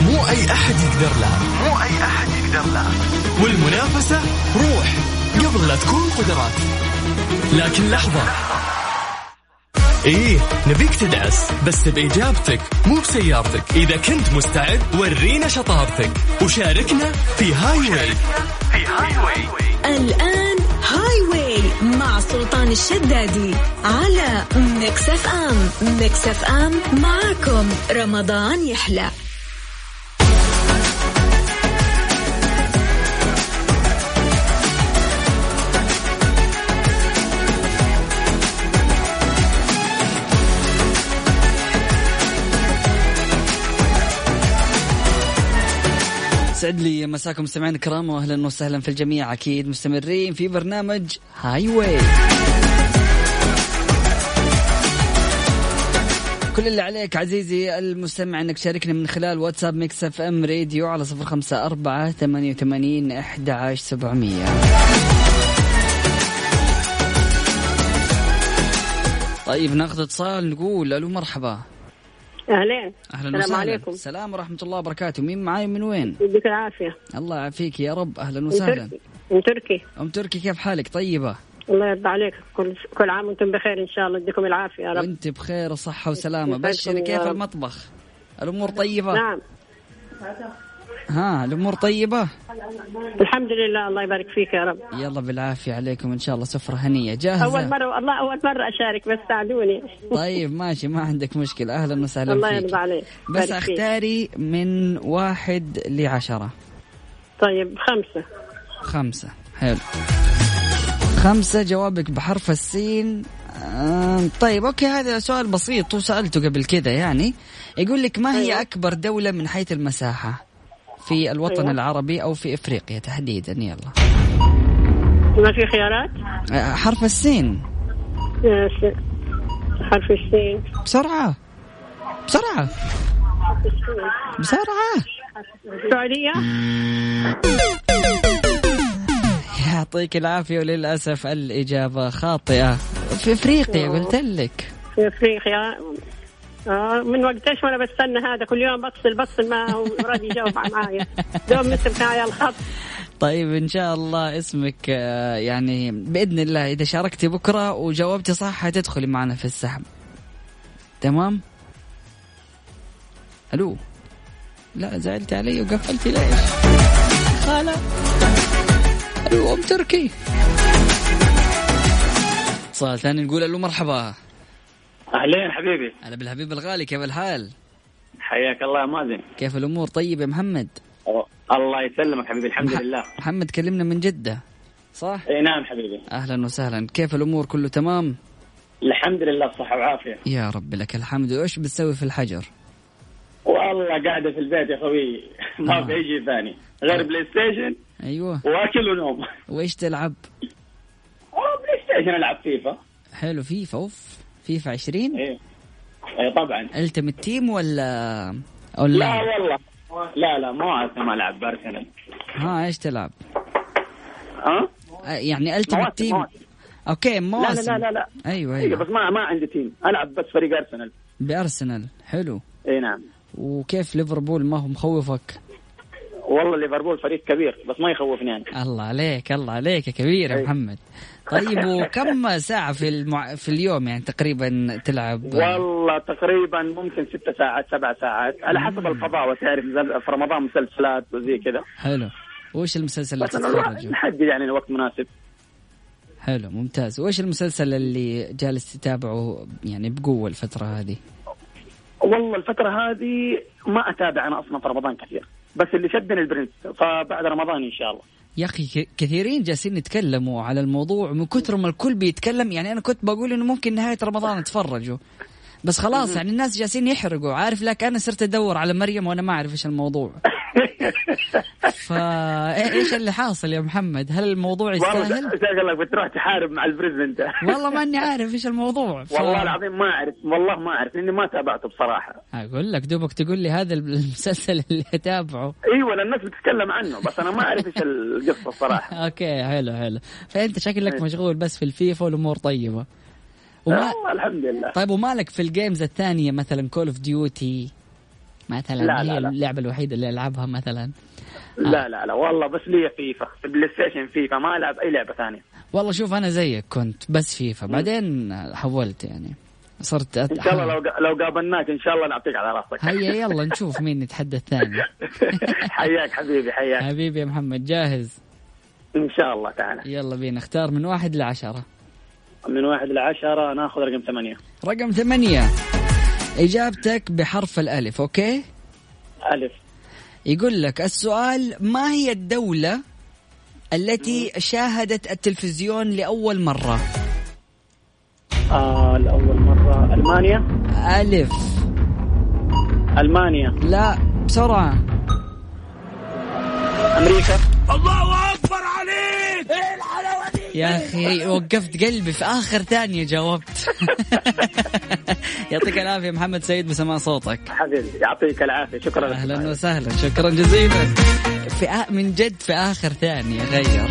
مو 0.07 0.29
أي 0.29 0.53
أحد 0.53 0.75
يقدر 0.75 1.13
لها 1.21 1.39
مو 1.65 1.83
أي 1.83 2.05
أحد 2.05 2.29
يقدر 2.29 2.71
لها 2.73 2.91
والمنافسة 3.43 4.21
روح 4.57 4.95
قبل 5.35 5.69
لا 5.69 5.77
تكون 5.77 6.11
قدرات. 6.19 6.53
لكن 7.53 7.91
لحظة. 7.91 8.23
إيه 10.05 10.39
نبيك 10.67 10.95
تدعس 10.95 11.47
بس 11.67 11.89
بإجابتك 11.89 12.61
مو 12.87 13.01
بسيارتك. 13.01 13.63
إذا 13.77 13.97
كنت 13.97 14.33
مستعد 14.33 14.81
ورينا 14.99 15.49
شطارتك. 15.49 16.11
وشاركنا 16.43 17.13
في 17.39 17.55
Highway 17.55 18.11
في 18.73 18.87
Highway 18.87 19.49
الآن 19.97 20.57
Highway 20.93 21.63
مع 21.83 22.21
سلطان 22.21 22.69
الشدادي 22.73 23.55
على 23.85 24.45
Mix 24.57 25.09
FM. 25.09 25.71
Mix 26.01 26.29
FM 26.29 26.73
معكم 26.93 27.69
رمضان 27.91 28.67
يحلى. 28.67 29.11
يسعد 46.67 46.81
لي 46.81 47.07
مساكم 47.07 47.43
مستمعينا 47.43 47.77
الكرام 47.77 48.11
واهلا 48.11 48.47
وسهلا 48.47 48.81
في 48.81 48.89
الجميع. 48.89 49.33
أكيد 49.33 49.69
مستمرين 49.69 50.33
في 50.35 50.49
برنامج 50.49 51.17
Highway 51.41 51.99
كل 56.57 56.67
اللي 56.67 56.83
عليك 56.83 57.17
عزيزي 57.17 57.79
المستمع 57.79 58.41
إنك 58.41 58.59
تشاركنا 58.59 58.93
من 58.93 59.07
خلال 59.07 59.39
واتساب 59.39 59.75
Mix 59.75 60.05
FM 60.05 60.45
Radio 60.45 60.87
على 60.87 61.05
صفر 61.05 61.25
خمسة 61.25 61.67
أربعة 61.67 62.11
ثمانية 62.11 62.51
وثمانين 62.51 63.13
أحد 63.13 63.51
عشر 63.51 63.83
سبعمية. 63.83 64.47
طيب 69.47 69.75
ناخذ 69.75 70.01
اتصال 70.01 70.51
نقول 70.51 70.93
ألو 70.93 71.09
مرحبا. 71.09 71.59
أهلين. 72.51 72.93
أهلا 73.15 73.39
السلام 73.39 73.61
عليكم. 73.61 73.91
السلام 73.91 74.35
ورحمة 74.35 74.59
الله 74.63 74.79
وبركاته. 74.79 75.23
مين 75.23 75.45
معاي 75.45 75.67
من 75.67 75.83
وين؟ 75.83 76.17
يديك 76.21 76.47
العافية. 76.47 76.97
الله 77.15 77.37
يعافيك 77.37 77.81
يا 77.81 77.95
رب. 77.95 78.19
أهلا 78.19 78.47
وسهلا. 78.47 78.89
ام 79.33 79.41
تركي. 79.41 79.83
أم 80.01 80.09
تركي 80.09 80.41
كيف 80.41 80.59
حالك؟ 80.59 80.89
طيبة؟ 80.89 81.37
الله 81.71 81.87
يرضى 81.87 82.09
عليك. 82.09 82.35
كل 82.55 82.77
كل 82.95 83.11
عام 83.11 83.27
وأنتم 83.27 83.51
بخير 83.53 83.83
إن 83.83 83.89
شاء 83.89 84.07
الله. 84.07 84.19
يديكم 84.19 84.45
العافية 84.45 84.85
يا 84.85 84.93
رب. 84.93 84.97
وأنت 84.97 85.29
بخير 85.29 85.73
وصحة 85.73 86.11
وسلامة. 86.11 86.57
بشري 86.59 87.03
كيف 87.03 87.21
المطبخ؟ 87.21 87.87
الأمور 88.43 88.71
طيبة؟ 88.71 89.15
نعم. 89.15 89.41
ها 91.11 91.45
الأمور 91.45 91.75
طيبة؟ 91.75 92.29
الحمد 93.21 93.49
لله 93.53 93.89
الله 93.89 94.03
يبارك 94.03 94.27
فيك 94.35 94.55
يا 94.55 94.65
رب. 94.65 94.79
يلا 94.93 95.21
بالعافية 95.21 95.75
عليكم 95.75 96.13
إن 96.13 96.19
شاء 96.19 96.35
الله 96.35 96.47
سفرة 96.47 96.75
هنية 96.75 97.15
جاهزة؟ 97.15 97.45
أول 97.45 97.69
مرة 97.69 97.95
والله 97.95 98.19
أول 98.21 98.41
مرة 98.45 98.69
أشارك 98.69 99.09
بس 99.09 99.19
ساعدوني. 99.29 99.83
طيب 100.15 100.53
ماشي 100.53 100.89
ما 100.89 101.01
عندك 101.01 101.37
مشكلة. 101.37 101.75
أهلا 101.75 102.03
وسهلا 102.03 102.33
الله 102.33 102.53
يرضى 102.53 102.77
عليك. 102.77 103.05
بس 103.31 103.51
أختاري 103.51 104.29
من 104.37 104.99
واحد 104.99 105.79
لعشرة. 105.89 106.51
طيب 107.41 107.75
خمسة. 107.79 108.27
خمسة. 108.81 109.29
حلو. 109.59 109.77
خمسة 111.17 111.63
جوابك 111.63 112.11
بحرف 112.11 112.51
السين. 112.51 113.23
طيب 114.41 114.65
أوكي 114.65 114.87
هذا 114.87 115.19
سؤال 115.19 115.47
بسيط 115.47 115.95
وسألته 115.95 116.49
قبل 116.49 116.65
كده 116.65 116.91
يعني. 116.91 117.35
يقول 117.79 118.03
لك 118.03 118.19
ما 118.19 118.33
هي 118.39 118.45
أيوة. 118.45 118.61
أكبر 118.61 118.95
دولة 118.95 119.31
من 119.31 119.49
حيث 119.49 119.73
المساحة؟ 119.73 120.46
في 121.09 121.31
الوطن 121.31 121.61
أيوة. 121.61 121.71
العربي 121.71 122.23
أو 122.23 122.35
في 122.35 122.55
إفريقيا 122.55 122.99
تحديدا 122.99 123.53
يلا. 123.53 123.77
ما 125.37 125.53
في 125.53 125.67
خيارات؟ 125.67 126.11
آه، 126.53 126.75
حرف 126.75 127.05
السين. 127.05 127.63
حرف 129.91 130.11
السين. 130.11 130.63
بسرعة. 130.85 131.35
بسرعة. 132.27 132.69
بسرعة. 134.39 134.95
السعودية 135.65 136.33
يعطيك 139.75 140.17
العافية 140.17 140.59
وللأسف 140.59 141.27
الإجابة 141.27 142.11
خاطئة. 142.11 142.73
في 143.25 143.33
أفريقيا 143.33 143.89
قلت 143.89 144.15
لك. 144.15 144.73
في 144.95 145.09
أفريقيا. 145.09 145.79
آه 146.67 147.03
من 147.03 147.25
وقت 147.25 147.49
إيش 147.49 147.63
وأنا 147.65 147.85
بستنى 147.85 148.19
هذا؟ 148.19 148.45
كل 148.45 148.63
يوم 148.63 148.81
بفصل 148.81 149.15
بفصل 149.15 149.49
ما 149.49 149.71
هو 149.71 149.87
راضي 150.05 150.27
يجاوب 150.27 150.59
معايا 150.59 151.07
دوم 151.49 151.71
مسك 151.71 152.01
معايا 152.01 152.25
الخط. 152.25 152.55
طيب 153.21 153.55
إن 153.55 153.69
شاء 153.69 153.95
الله 153.95 154.39
اسمك 154.39 154.75
آه، 154.89 155.37
يعني 155.37 155.91
بإذن 155.91 156.39
الله 156.39 156.73
إذا 156.73 156.85
شاركتي 156.85 157.29
بكرة 157.29 157.73
وجاوبتي 157.73 158.35
صح 158.35 158.53
حتدخلي 158.53 159.07
معنا 159.07 159.35
في 159.35 159.45
السحب. 159.45 159.83
تمام؟ 161.01 161.41
ألو؟ 163.55 163.77
لا 164.75 164.99
زعلتي 164.99 165.35
علي 165.35 165.61
وقفلتي 165.61 166.11
ليش؟ 166.11 166.41
خالة. 167.47 167.75
ألو 169.27 169.55
أم 169.55 169.61
تركي. 169.61 170.11
اتصال 172.69 172.99
ثاني 172.99 173.23
نقول 173.23 173.43
ألو 173.43 173.59
مرحبا. 173.59 174.15
أهلين 175.15 175.51
حبيبي. 175.51 175.93
هلا 176.03 176.17
بالحبيب 176.17 176.53
الغالي 176.53 176.85
كيف 176.85 177.03
الحال؟ 177.03 177.51
حياك 178.21 178.63
الله 178.63 178.81
يا 178.81 178.87
مازن. 178.87 179.21
كيف 179.37 179.57
الأمور؟ 179.57 179.87
طيب 179.89 180.21
يا 180.21 180.27
محمد؟ 180.27 180.69
الله 181.53 181.83
يسلمك 181.83 182.27
حبيبي 182.27 182.47
الحمد 182.47 182.75
مح... 182.75 182.81
لله. 182.81 183.03
محمد 183.19 183.51
كلمنا 183.51 183.85
من 183.85 184.01
جدة 184.01 184.41
صح؟ 184.93 185.21
إي 185.29 185.43
نعم 185.43 185.65
حبيبي. 185.65 186.01
أهلا 186.13 186.45
وسهلا. 186.45 186.87
كيف 186.95 187.15
الأمور؟ 187.15 187.47
كله 187.47 187.69
تمام؟ 187.69 188.17
الحمد 188.83 189.23
لله 189.23 189.47
بصحة 189.47 189.77
وعافية. 189.77 190.19
يا 190.27 190.51
رب 190.51 190.75
لك 190.75 190.97
الحمد. 190.97 191.33
وإيش 191.33 191.59
بتسوي 191.59 191.95
في 191.95 192.03
الحجر؟ 192.03 192.45
والله 193.45 194.03
قاعدة 194.05 194.31
في 194.33 194.39
البيت 194.39 194.71
يا 194.71 194.77
خوي 194.77 195.25
ما 195.59 195.79
آه. 195.79 195.85
في 195.87 195.93
شيء 195.93 196.25
ثاني. 196.27 196.57
غير 196.83 197.03
PlayStation 197.03 197.77
أيوه. 198.03 198.41
وأكل 198.45 198.89
ونوم. 198.91 199.25
وإيش 199.49 199.75
تلعب؟ 199.75 200.15
PlayStation 201.33 202.15
ألعب 202.15 202.37
فيفا. 202.43 202.79
حلو 203.15 203.43
فيفا 203.43 203.79
أوف. 203.79 204.26
فيفا 204.47 204.71
20 204.71 205.17
إيه. 205.17 205.39
إيه 206.19 206.35
طبعا. 206.37 206.69
Ultimate 206.77 207.25
Team 207.25 207.51
ولا 207.51 208.29
أونلاين؟ 208.79 209.25
لا 209.25 209.43
والله. 209.43 209.59
لا 210.17 210.39
لا 210.39 210.53
مو 210.53 211.05
ما 211.05 211.15
ألعب 211.15 211.41
بارسنال 211.41 211.87
ها 212.37 212.67
إيش 212.67 212.79
تلعب؟ 212.79 213.11
ها؟ 214.37 214.69
يعني 215.05 215.57
Ultimate 215.57 215.99
Team. 215.99 216.25
okay 216.89 217.21
مواسم 217.21 217.73
لا 217.73 217.79
لا 217.79 217.85
لا 217.87 217.91
لا. 217.93 218.09
أيوه 218.27 218.57
أيوه. 218.57 218.79
بس 218.79 218.89
ما 218.89 219.11
ما 219.11 219.21
عندي 219.21 219.47
تيم. 219.47 219.73
ألعب 219.87 220.15
بس 220.15 220.25
فريق 220.35 220.57
أرسنال. 220.57 220.93
بأرسنال 221.21 221.87
حلو. 222.05 222.41
اي 222.69 222.81
نعم. 222.81 223.03
وكيف 223.39 223.97
ليفربول؟ 223.97 224.45
ما 224.45 224.59
هو 224.59 224.69
مخوفك؟ 224.69 225.41
والله 226.29 226.57
ليفربول 226.57 226.99
فريق 226.99 227.25
كبير 227.25 227.57
بس 227.69 227.81
ما 227.81 227.91
يخوفني 227.91 228.37
أنا. 228.37 228.63
الله 228.63 228.83
عليك 228.83 229.33
الله 229.33 229.53
عليك 229.53 229.87
يا 229.89 229.93
كبير 229.93 230.31
يا 230.31 230.43
محمد. 230.43 230.79
طيب 231.31 231.65
وكم 231.65 232.39
ساعة 232.39 232.73
في 232.73 232.89
المع... 232.89 233.35
في 233.35 233.49
اليوم 233.49 233.89
يعني 233.89 234.01
تقريبا 234.01 234.79
تلعب؟ 234.85 235.25
والله 235.25 235.99
تقريبا 235.99 236.63
ممكن 236.63 237.07
ست 237.07 237.39
ساعات 237.39 237.67
سبع 237.71 237.95
ساعات 238.01 238.37
على 238.43 238.61
حسب 238.61 238.87
الفضاء 238.87 239.31
وتعرف 239.31 239.65
في 240.05 240.11
رمضان 240.11 240.43
مسلسلات 240.43 241.05
وزي 241.13 241.39
كذا. 241.39 241.63
حلو. 241.77 242.09
وش 242.55 242.77
المسلسل 242.77 243.17
اللي 243.17 243.29
تتفرجه؟ 243.29 243.91
نحدد 243.91 244.21
يعني 244.21 244.45
الوقت 244.45 244.71
مناسب. 244.71 245.07
حلو 246.21 246.51
ممتاز. 246.51 247.01
وايش 247.01 247.21
المسلسل 247.21 247.75
اللي 247.75 248.33
جالس 248.33 248.73
تتابعه 248.73 249.47
يعني 249.65 249.91
بقوة 249.91 250.29
الفترة 250.29 250.65
هذه؟ 250.65 250.97
والله 252.01 252.37
الفترة 252.37 252.69
هذه 252.69 253.39
ما 253.67 253.91
أتابع 253.91 254.27
أنا 254.27 254.41
أصلا 254.41 254.59
في 254.59 254.69
رمضان 254.69 254.97
كثير. 254.97 255.27
بس 255.57 255.67
اللي 255.75 255.89
شدني 255.89 256.21
البرنس 256.21 256.49
فبعد 256.79 257.27
رمضان 257.27 257.65
إن 257.65 257.73
شاء 257.73 257.91
الله. 257.91 258.03
يا 258.37 258.45
أخي 258.45 258.87
كثيرين 258.97 259.43
جالسين 259.43 259.77
يتكلموا 259.77 260.43
على 260.43 260.61
الموضوع 260.61 261.13
من 261.13 261.27
كثر 261.27 261.57
ما 261.57 261.69
الكل 261.69 261.95
بيتكلم. 261.95 262.53
يعني 262.53 262.73
أنا 262.73 262.81
كنت 262.81 263.05
بقول 263.05 263.33
إنه 263.33 263.45
ممكن 263.45 263.75
نهاية 263.75 263.99
رمضان 264.03 264.39
اتفرجوا 264.39 264.97
بس 265.67 265.81
خلاص 265.81 266.17
يعني 266.17 266.31
الناس 266.31 266.59
جالسين 266.59 266.89
يحرقوا. 266.89 267.33
عارف 267.33 267.63
لك 267.63 267.85
أنا 267.85 267.99
صرت 267.99 268.23
أدور 268.23 268.57
على 268.57 268.75
مريم 268.75 269.07
وأنا 269.07 269.23
ما 269.23 269.33
أعرف 269.33 269.53
إيش 269.53 269.67
الموضوع. 269.67 270.13
فايش 271.89 272.95
اللي 272.95 273.13
حاصل 273.13 273.53
يا 273.53 273.61
محمد؟ 273.61 274.13
هل 274.13 274.25
الموضوع 274.25 274.75
يستاهل؟ 274.75 275.01
والله 275.01 275.73
لك 275.73 275.79
بتروح 275.79 276.09
تحارب 276.09 276.51
مع 276.51 276.65
البريزنت 276.65 277.21
والله 277.43 277.71
ماني 277.71 277.99
عارف 277.99 278.35
إيش 278.35 278.47
الموضوع 278.47 279.05
ف... 279.05 279.13
والله 279.13 279.43
العظيم 279.43 279.79
ما 279.79 279.85
أعرف 279.85 280.15
والله 280.25 280.59
ما 280.59 280.71
أعرف 280.71 280.95
لأني 280.95 281.13
ما 281.13 281.27
تابعته 281.27 281.69
بصراحة. 281.69 282.23
أقول 282.35 282.73
لك 282.73 282.87
دوبك 282.87 283.13
تقول 283.13 283.39
لي 283.39 283.51
هذا 283.51 283.75
المسلسل 283.75 284.63
اللي 284.71 284.85
أتابعه. 284.95 285.55
إيوه 285.75 286.03
الناس 286.03 286.21
بتتكلم 286.21 286.73
عنه 286.73 286.99
بس 287.07 287.21
أنا 287.21 287.31
ما 287.31 287.43
أعرف 287.43 287.67
إيش 287.67 287.83
القصة 287.83 288.49
الصراحه 288.49 288.97
okay 289.05 289.45
حلو 289.45 289.73
حلو. 289.73 289.99
فأنت 290.29 290.59
شكلك 290.59 290.95
إيه. 290.95 291.03
مشغول 291.03 291.35
بس 291.35 291.59
في 291.59 291.65
الفيفا 291.65 292.05
والأمور 292.05 292.37
طيبة. 292.37 292.87
وما... 293.67 293.93
الحمد 294.13 294.45
لله 294.45 294.71
طيب 294.71 294.91
ومالك 294.91 295.29
في 295.31 295.43
ال 295.43 295.49
games 295.49 295.83
الثانية 295.83 296.33
مثلا 296.33 296.69
Call 296.69 296.87
of 296.87 296.99
Duty 297.01 297.71
مثلا 298.49 298.77
لا 298.77 299.03
هي 299.03 299.07
لا 299.07 299.21
لا. 299.21 299.29
اللعبة 299.29 299.61
الوحيدة 299.61 299.95
اللي 299.95 300.09
ألعبها 300.09 300.47
مثلا. 300.47 300.91
لا 301.59 301.89
لا 301.89 302.07
لا 302.07 302.15
والله 302.15 302.47
بس 302.47 302.61
لي 302.67 302.91
فيفا. 302.97 303.27
في 303.41 303.45
ال 303.45 303.69
PlayStation 303.69 304.07
FIFA 304.07 304.39
ما 304.39 304.57
ألعب 304.57 304.79
أي 304.79 304.91
لعبة 304.91 305.13
ثانية. 305.15 305.41
والله 305.73 305.93
شوف 305.93 306.15
أنا 306.15 306.29
زيك 306.29 306.65
كنت 306.69 307.11
بس 307.11 307.37
فيفا. 307.37 307.67
بعدين 307.67 308.35
حولت 308.55 309.05
يعني. 309.05 309.35
صرت 309.81 310.19
أت... 310.19 310.31
إن 310.33 310.43
شاء 310.45 310.53
الله 310.53 310.65
لو 310.65 310.81
لو 311.09 311.25
قابلناك 311.25 311.71
إن 311.71 311.79
شاء 311.79 311.95
الله 311.95 312.09
نعطيك 312.09 312.37
على 312.37 312.53
راسك. 312.59 312.85
هيا 312.85 313.15
يلا 313.15 313.45
نشوف 313.45 313.81
مين 313.81 313.99
نتحدث 314.01 314.43
ثاني. 314.49 314.83
حياك 315.79 316.11
حبيبي 316.11 316.53
حياك. 316.53 316.83
حبيبي 316.83 317.21
يا 317.21 317.25
محمد 317.25 317.65
جاهز؟ 317.65 318.19
إن 318.97 319.09
شاء 319.11 319.33
الله 319.35 319.51
تعالى 319.51 319.93
يلا 319.93 320.17
بينا 320.17 320.39
اختار 320.39 320.71
من 320.71 320.85
واحد 320.85 321.17
لعشرة. 321.17 321.65
من 322.49 322.65
واحد 322.65 322.89
لعشرة 322.89 323.55
ناخذ 323.55 323.81
رقم 323.81 324.03
ثمانية. 324.07 324.37
رقم 324.65 324.91
ثمانية. 324.91 325.43
إجابتك 326.39 327.13
بحرف 327.13 327.59
الألف 327.59 328.01
أوكي؟ 328.01 328.45
ألف. 329.33 329.53
يقول 330.27 330.63
لك 330.63 330.81
السؤال 330.81 331.57
ما 331.61 331.91
هي 331.91 332.13
الدولة 332.13 332.81
التي 333.73 334.33
شاهدت 334.39 335.11
التلفزيون 335.11 335.91
لأول 335.91 336.41
مرة؟ 336.41 336.81
آه 338.51 338.99
لأول 338.99 339.41
مرة. 339.41 339.95
ألمانيا؟ 339.95 340.45
ألف. 341.01 341.33
ألمانيا. 342.99 343.51
لا 343.51 343.99
بسرعة. 344.27 344.73
أمريكا؟ 346.99 347.37
الله 347.71 348.33
أكبر 348.35 348.63
عليك 348.79 349.51
إيه 349.51 349.75
الحلاوة 349.77 350.31
دي 350.35 350.46
يا 350.57 350.77
أخي 350.77 351.27
وقفت 351.27 351.85
قلبي 351.85 352.13
في 352.13 352.25
آخر 352.25 352.63
ثانية 352.63 353.05
جاوبت. 353.05 353.69
يعطيك 355.53 355.79
العافية 355.79 356.11
محمد 356.11 356.45
سعيد 356.45 356.67
بسماع 356.67 356.99
صوتك. 356.99 357.41
حبيبي 357.49 357.89
يعطيك 358.01 358.43
العافية. 358.43 358.79
شكرا. 358.81 359.13
أهلا 359.13 359.51
وسهلا. 359.51 359.97
شكرا 359.97 360.31
جزيلا. 360.31 360.85
في 361.61 361.69
آ... 361.69 361.87
من 361.91 362.15
جد 362.15 362.41
في 362.41 362.53
آخر 362.53 362.89
ثانية 362.93 363.45
غير. 363.45 363.91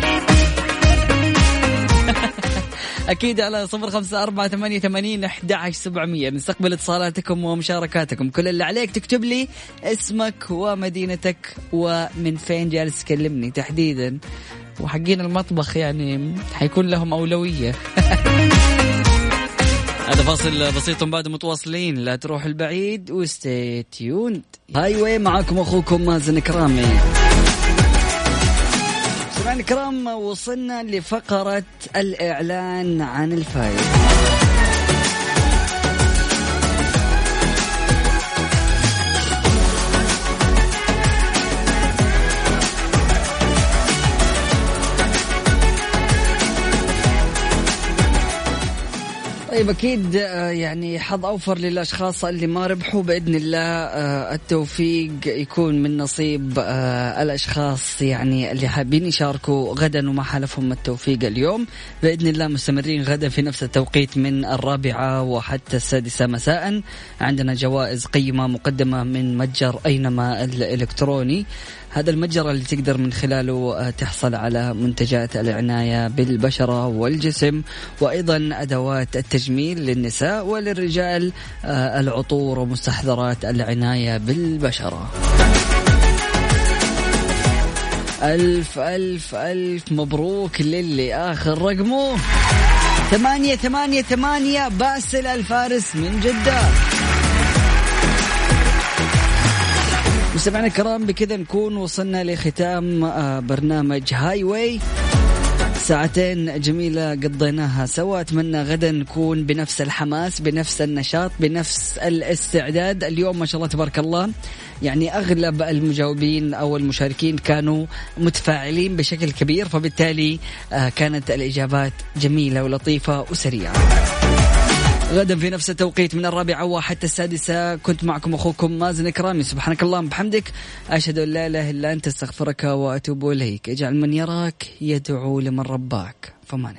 أكيد 3.08 3.40
على 3.40 3.66
صفر 3.66 3.90
خمسة 3.90 4.22
أربعة 4.22 4.48
ثمانية 4.48 4.78
ثمانين 4.78 5.24
أحد 5.24 5.70
سبعمية. 5.70 6.30
نستقبل 6.30 6.72
اتصالاتكم 6.72 7.44
ومشاركاتكم. 7.44 8.30
كل 8.30 8.48
اللي 8.48 8.64
عليك 8.64 8.90
تكتب 8.90 9.24
لي 9.24 9.48
اسمك 9.84 10.50
ومدينتك 10.50 11.56
ومن 11.72 12.36
فين 12.36 12.68
جالس 12.68 13.04
تكلمني 13.04 13.50
تحديدا. 13.50 14.18
وحقين 14.80 15.20
المطبخ 15.20 15.76
يعني 15.76 16.34
حيكون 16.54 16.86
لهم 16.86 17.12
أولوية. 17.12 17.74
هذا 20.08 20.22
فاصل 20.22 20.72
بسيط 20.76 21.04
بعد 21.04 21.28
متواصلين. 21.28 21.94
لا 21.94 22.16
تروح 22.16 22.44
البعيد 22.44 23.10
و 23.10 23.82
stay 23.82 24.42
tuned 24.76 25.02
Highway 25.02 25.18
معكم 25.18 25.58
أخوكم 25.58 26.00
مازن 26.00 26.38
كرامي. 26.38 26.82
سمعنا 29.30 29.60
الكرام 29.60 30.06
وصلنا 30.06 30.82
لفقرة 30.82 31.64
الإعلان 31.96 33.02
عن 33.02 33.32
الفائز 33.32 33.80
طيب 49.56 49.70
أكيد 49.70 50.14
يعني 50.14 50.98
حظ 50.98 51.24
أوفر 51.26 51.58
للأشخاص 51.58 52.24
اللي 52.24 52.46
ما 52.46 52.66
ربحوا 52.66 53.02
بإذن 53.02 53.34
الله 53.34 53.64
التوفيق 54.34 55.12
يكون 55.26 55.82
من 55.82 55.96
نصيب 55.96 56.58
الأشخاص 57.22 58.02
يعني 58.02 58.52
اللي 58.52 58.68
حابين 58.68 59.06
يشاركوا 59.06 59.74
غدا 59.74 60.10
وما 60.10 60.22
حالفهم 60.22 60.72
التوفيق 60.72 61.24
اليوم. 61.24 61.66
بإذن 62.02 62.26
الله 62.26 62.48
مستمرين 62.48 63.02
غدا 63.02 63.28
في 63.28 63.42
نفس 63.42 63.62
التوقيت 63.62 64.18
من 64.18 64.44
الرابعة 64.44 65.22
وحتى 65.22 65.76
السادسة 65.76 66.26
مساء. 66.26 66.80
عندنا 67.20 67.54
جوائز 67.54 68.06
قيمة 68.06 68.46
مقدمة 68.46 69.04
من 69.04 69.38
متجر 69.38 69.80
أينما 69.86 70.44
الإلكتروني. 70.44 71.46
هذا 71.96 72.10
المتجر 72.10 72.50
اللي 72.50 72.64
تقدر 72.64 72.98
من 72.98 73.12
خلاله 73.12 73.90
تحصل 73.90 74.34
على 74.34 74.74
منتجات 74.74 75.36
العناية 75.36 76.08
بالبشرة 76.08 76.86
والجسم 76.86 77.62
وأيضا 78.00 78.50
أدوات 78.52 79.16
التجميل 79.16 79.78
للنساء 79.78 80.46
وللرجال 80.46 81.32
العطور 81.64 82.58
ومستحضرات 82.58 83.44
العناية 83.44 84.16
بالبشرة. 84.16 85.10
ألف 88.22 88.78
ألف 88.78 89.34
ألف 89.34 89.92
مبروك 89.92 90.60
للي 90.60 91.14
آخر 91.14 91.62
رقمه. 91.62 92.16
ثمانية 93.10 93.56
ثمانية 93.56 94.02
ثمانية 94.02 94.68
باسل 94.68 95.26
الفارس 95.26 95.96
من 95.96 96.20
جدة. 96.20 96.60
مستمعينا 100.36 100.66
الكرام 100.66 101.06
بكذا 101.06 101.36
نكون 101.36 101.76
وصلنا 101.76 102.24
لختام 102.24 103.04
آه، 103.04 103.40
برنامج 103.40 104.14
هاي 104.14 104.44
واي 104.44 104.80
ساعتين 105.74 106.60
جميلة 106.60 107.10
قضيناها 107.10 107.86
سوا. 107.86 108.20
أتمنى 108.20 108.62
غدا 108.62 108.90
نكون 108.90 109.44
بنفس 109.44 109.80
الحماس 109.80 110.40
بنفس 110.40 110.80
النشاط 110.80 111.30
بنفس 111.40 111.98
الاستعداد. 111.98 113.04
اليوم 113.04 113.38
ما 113.38 113.46
شاء 113.46 113.58
الله 113.58 113.68
تبارك 113.68 113.98
الله 113.98 114.30
يعني 114.82 115.18
أغلب 115.18 115.62
المجاوبين 115.62 116.54
أو 116.54 116.76
المشاركين 116.76 117.38
كانوا 117.38 117.86
متفاعلين 118.18 118.96
بشكل 118.96 119.30
كبير 119.30 119.68
فبالتالي 119.68 120.38
آه، 120.72 120.88
كانت 120.88 121.30
الإجابات 121.30 121.92
جميلة 122.16 122.64
ولطيفة 122.64 123.20
وسريعة. 123.30 123.72
غدا 125.12 125.36
في 125.36 125.50
نفس 125.50 125.70
التوقيت 125.70 126.14
من 126.14 126.26
الرابعة 126.26 126.64
وحتى 126.64 127.06
السادسة. 127.06 127.76
كنت 127.76 128.04
معكم 128.04 128.34
أخوكم 128.34 128.72
مازن 128.72 129.08
كرامي 129.08 129.42
سبحانك 129.42 129.82
اللهم 129.82 130.08
بحمدك. 130.08 130.52
أشهد 130.90 131.18
أن 131.18 131.28
لا 131.28 131.46
إله 131.46 131.70
إلا 131.70 131.92
أنت 131.92 132.06
أستغفرك 132.06 132.64
وأتوب 132.64 133.30
إليك. 133.30 133.68
اجعل 133.68 133.94
من 133.94 134.12
يراك 134.12 134.66
يدعو 134.80 135.40
لمن 135.40 135.60
رباك. 135.60 136.32
فمان 136.46 136.74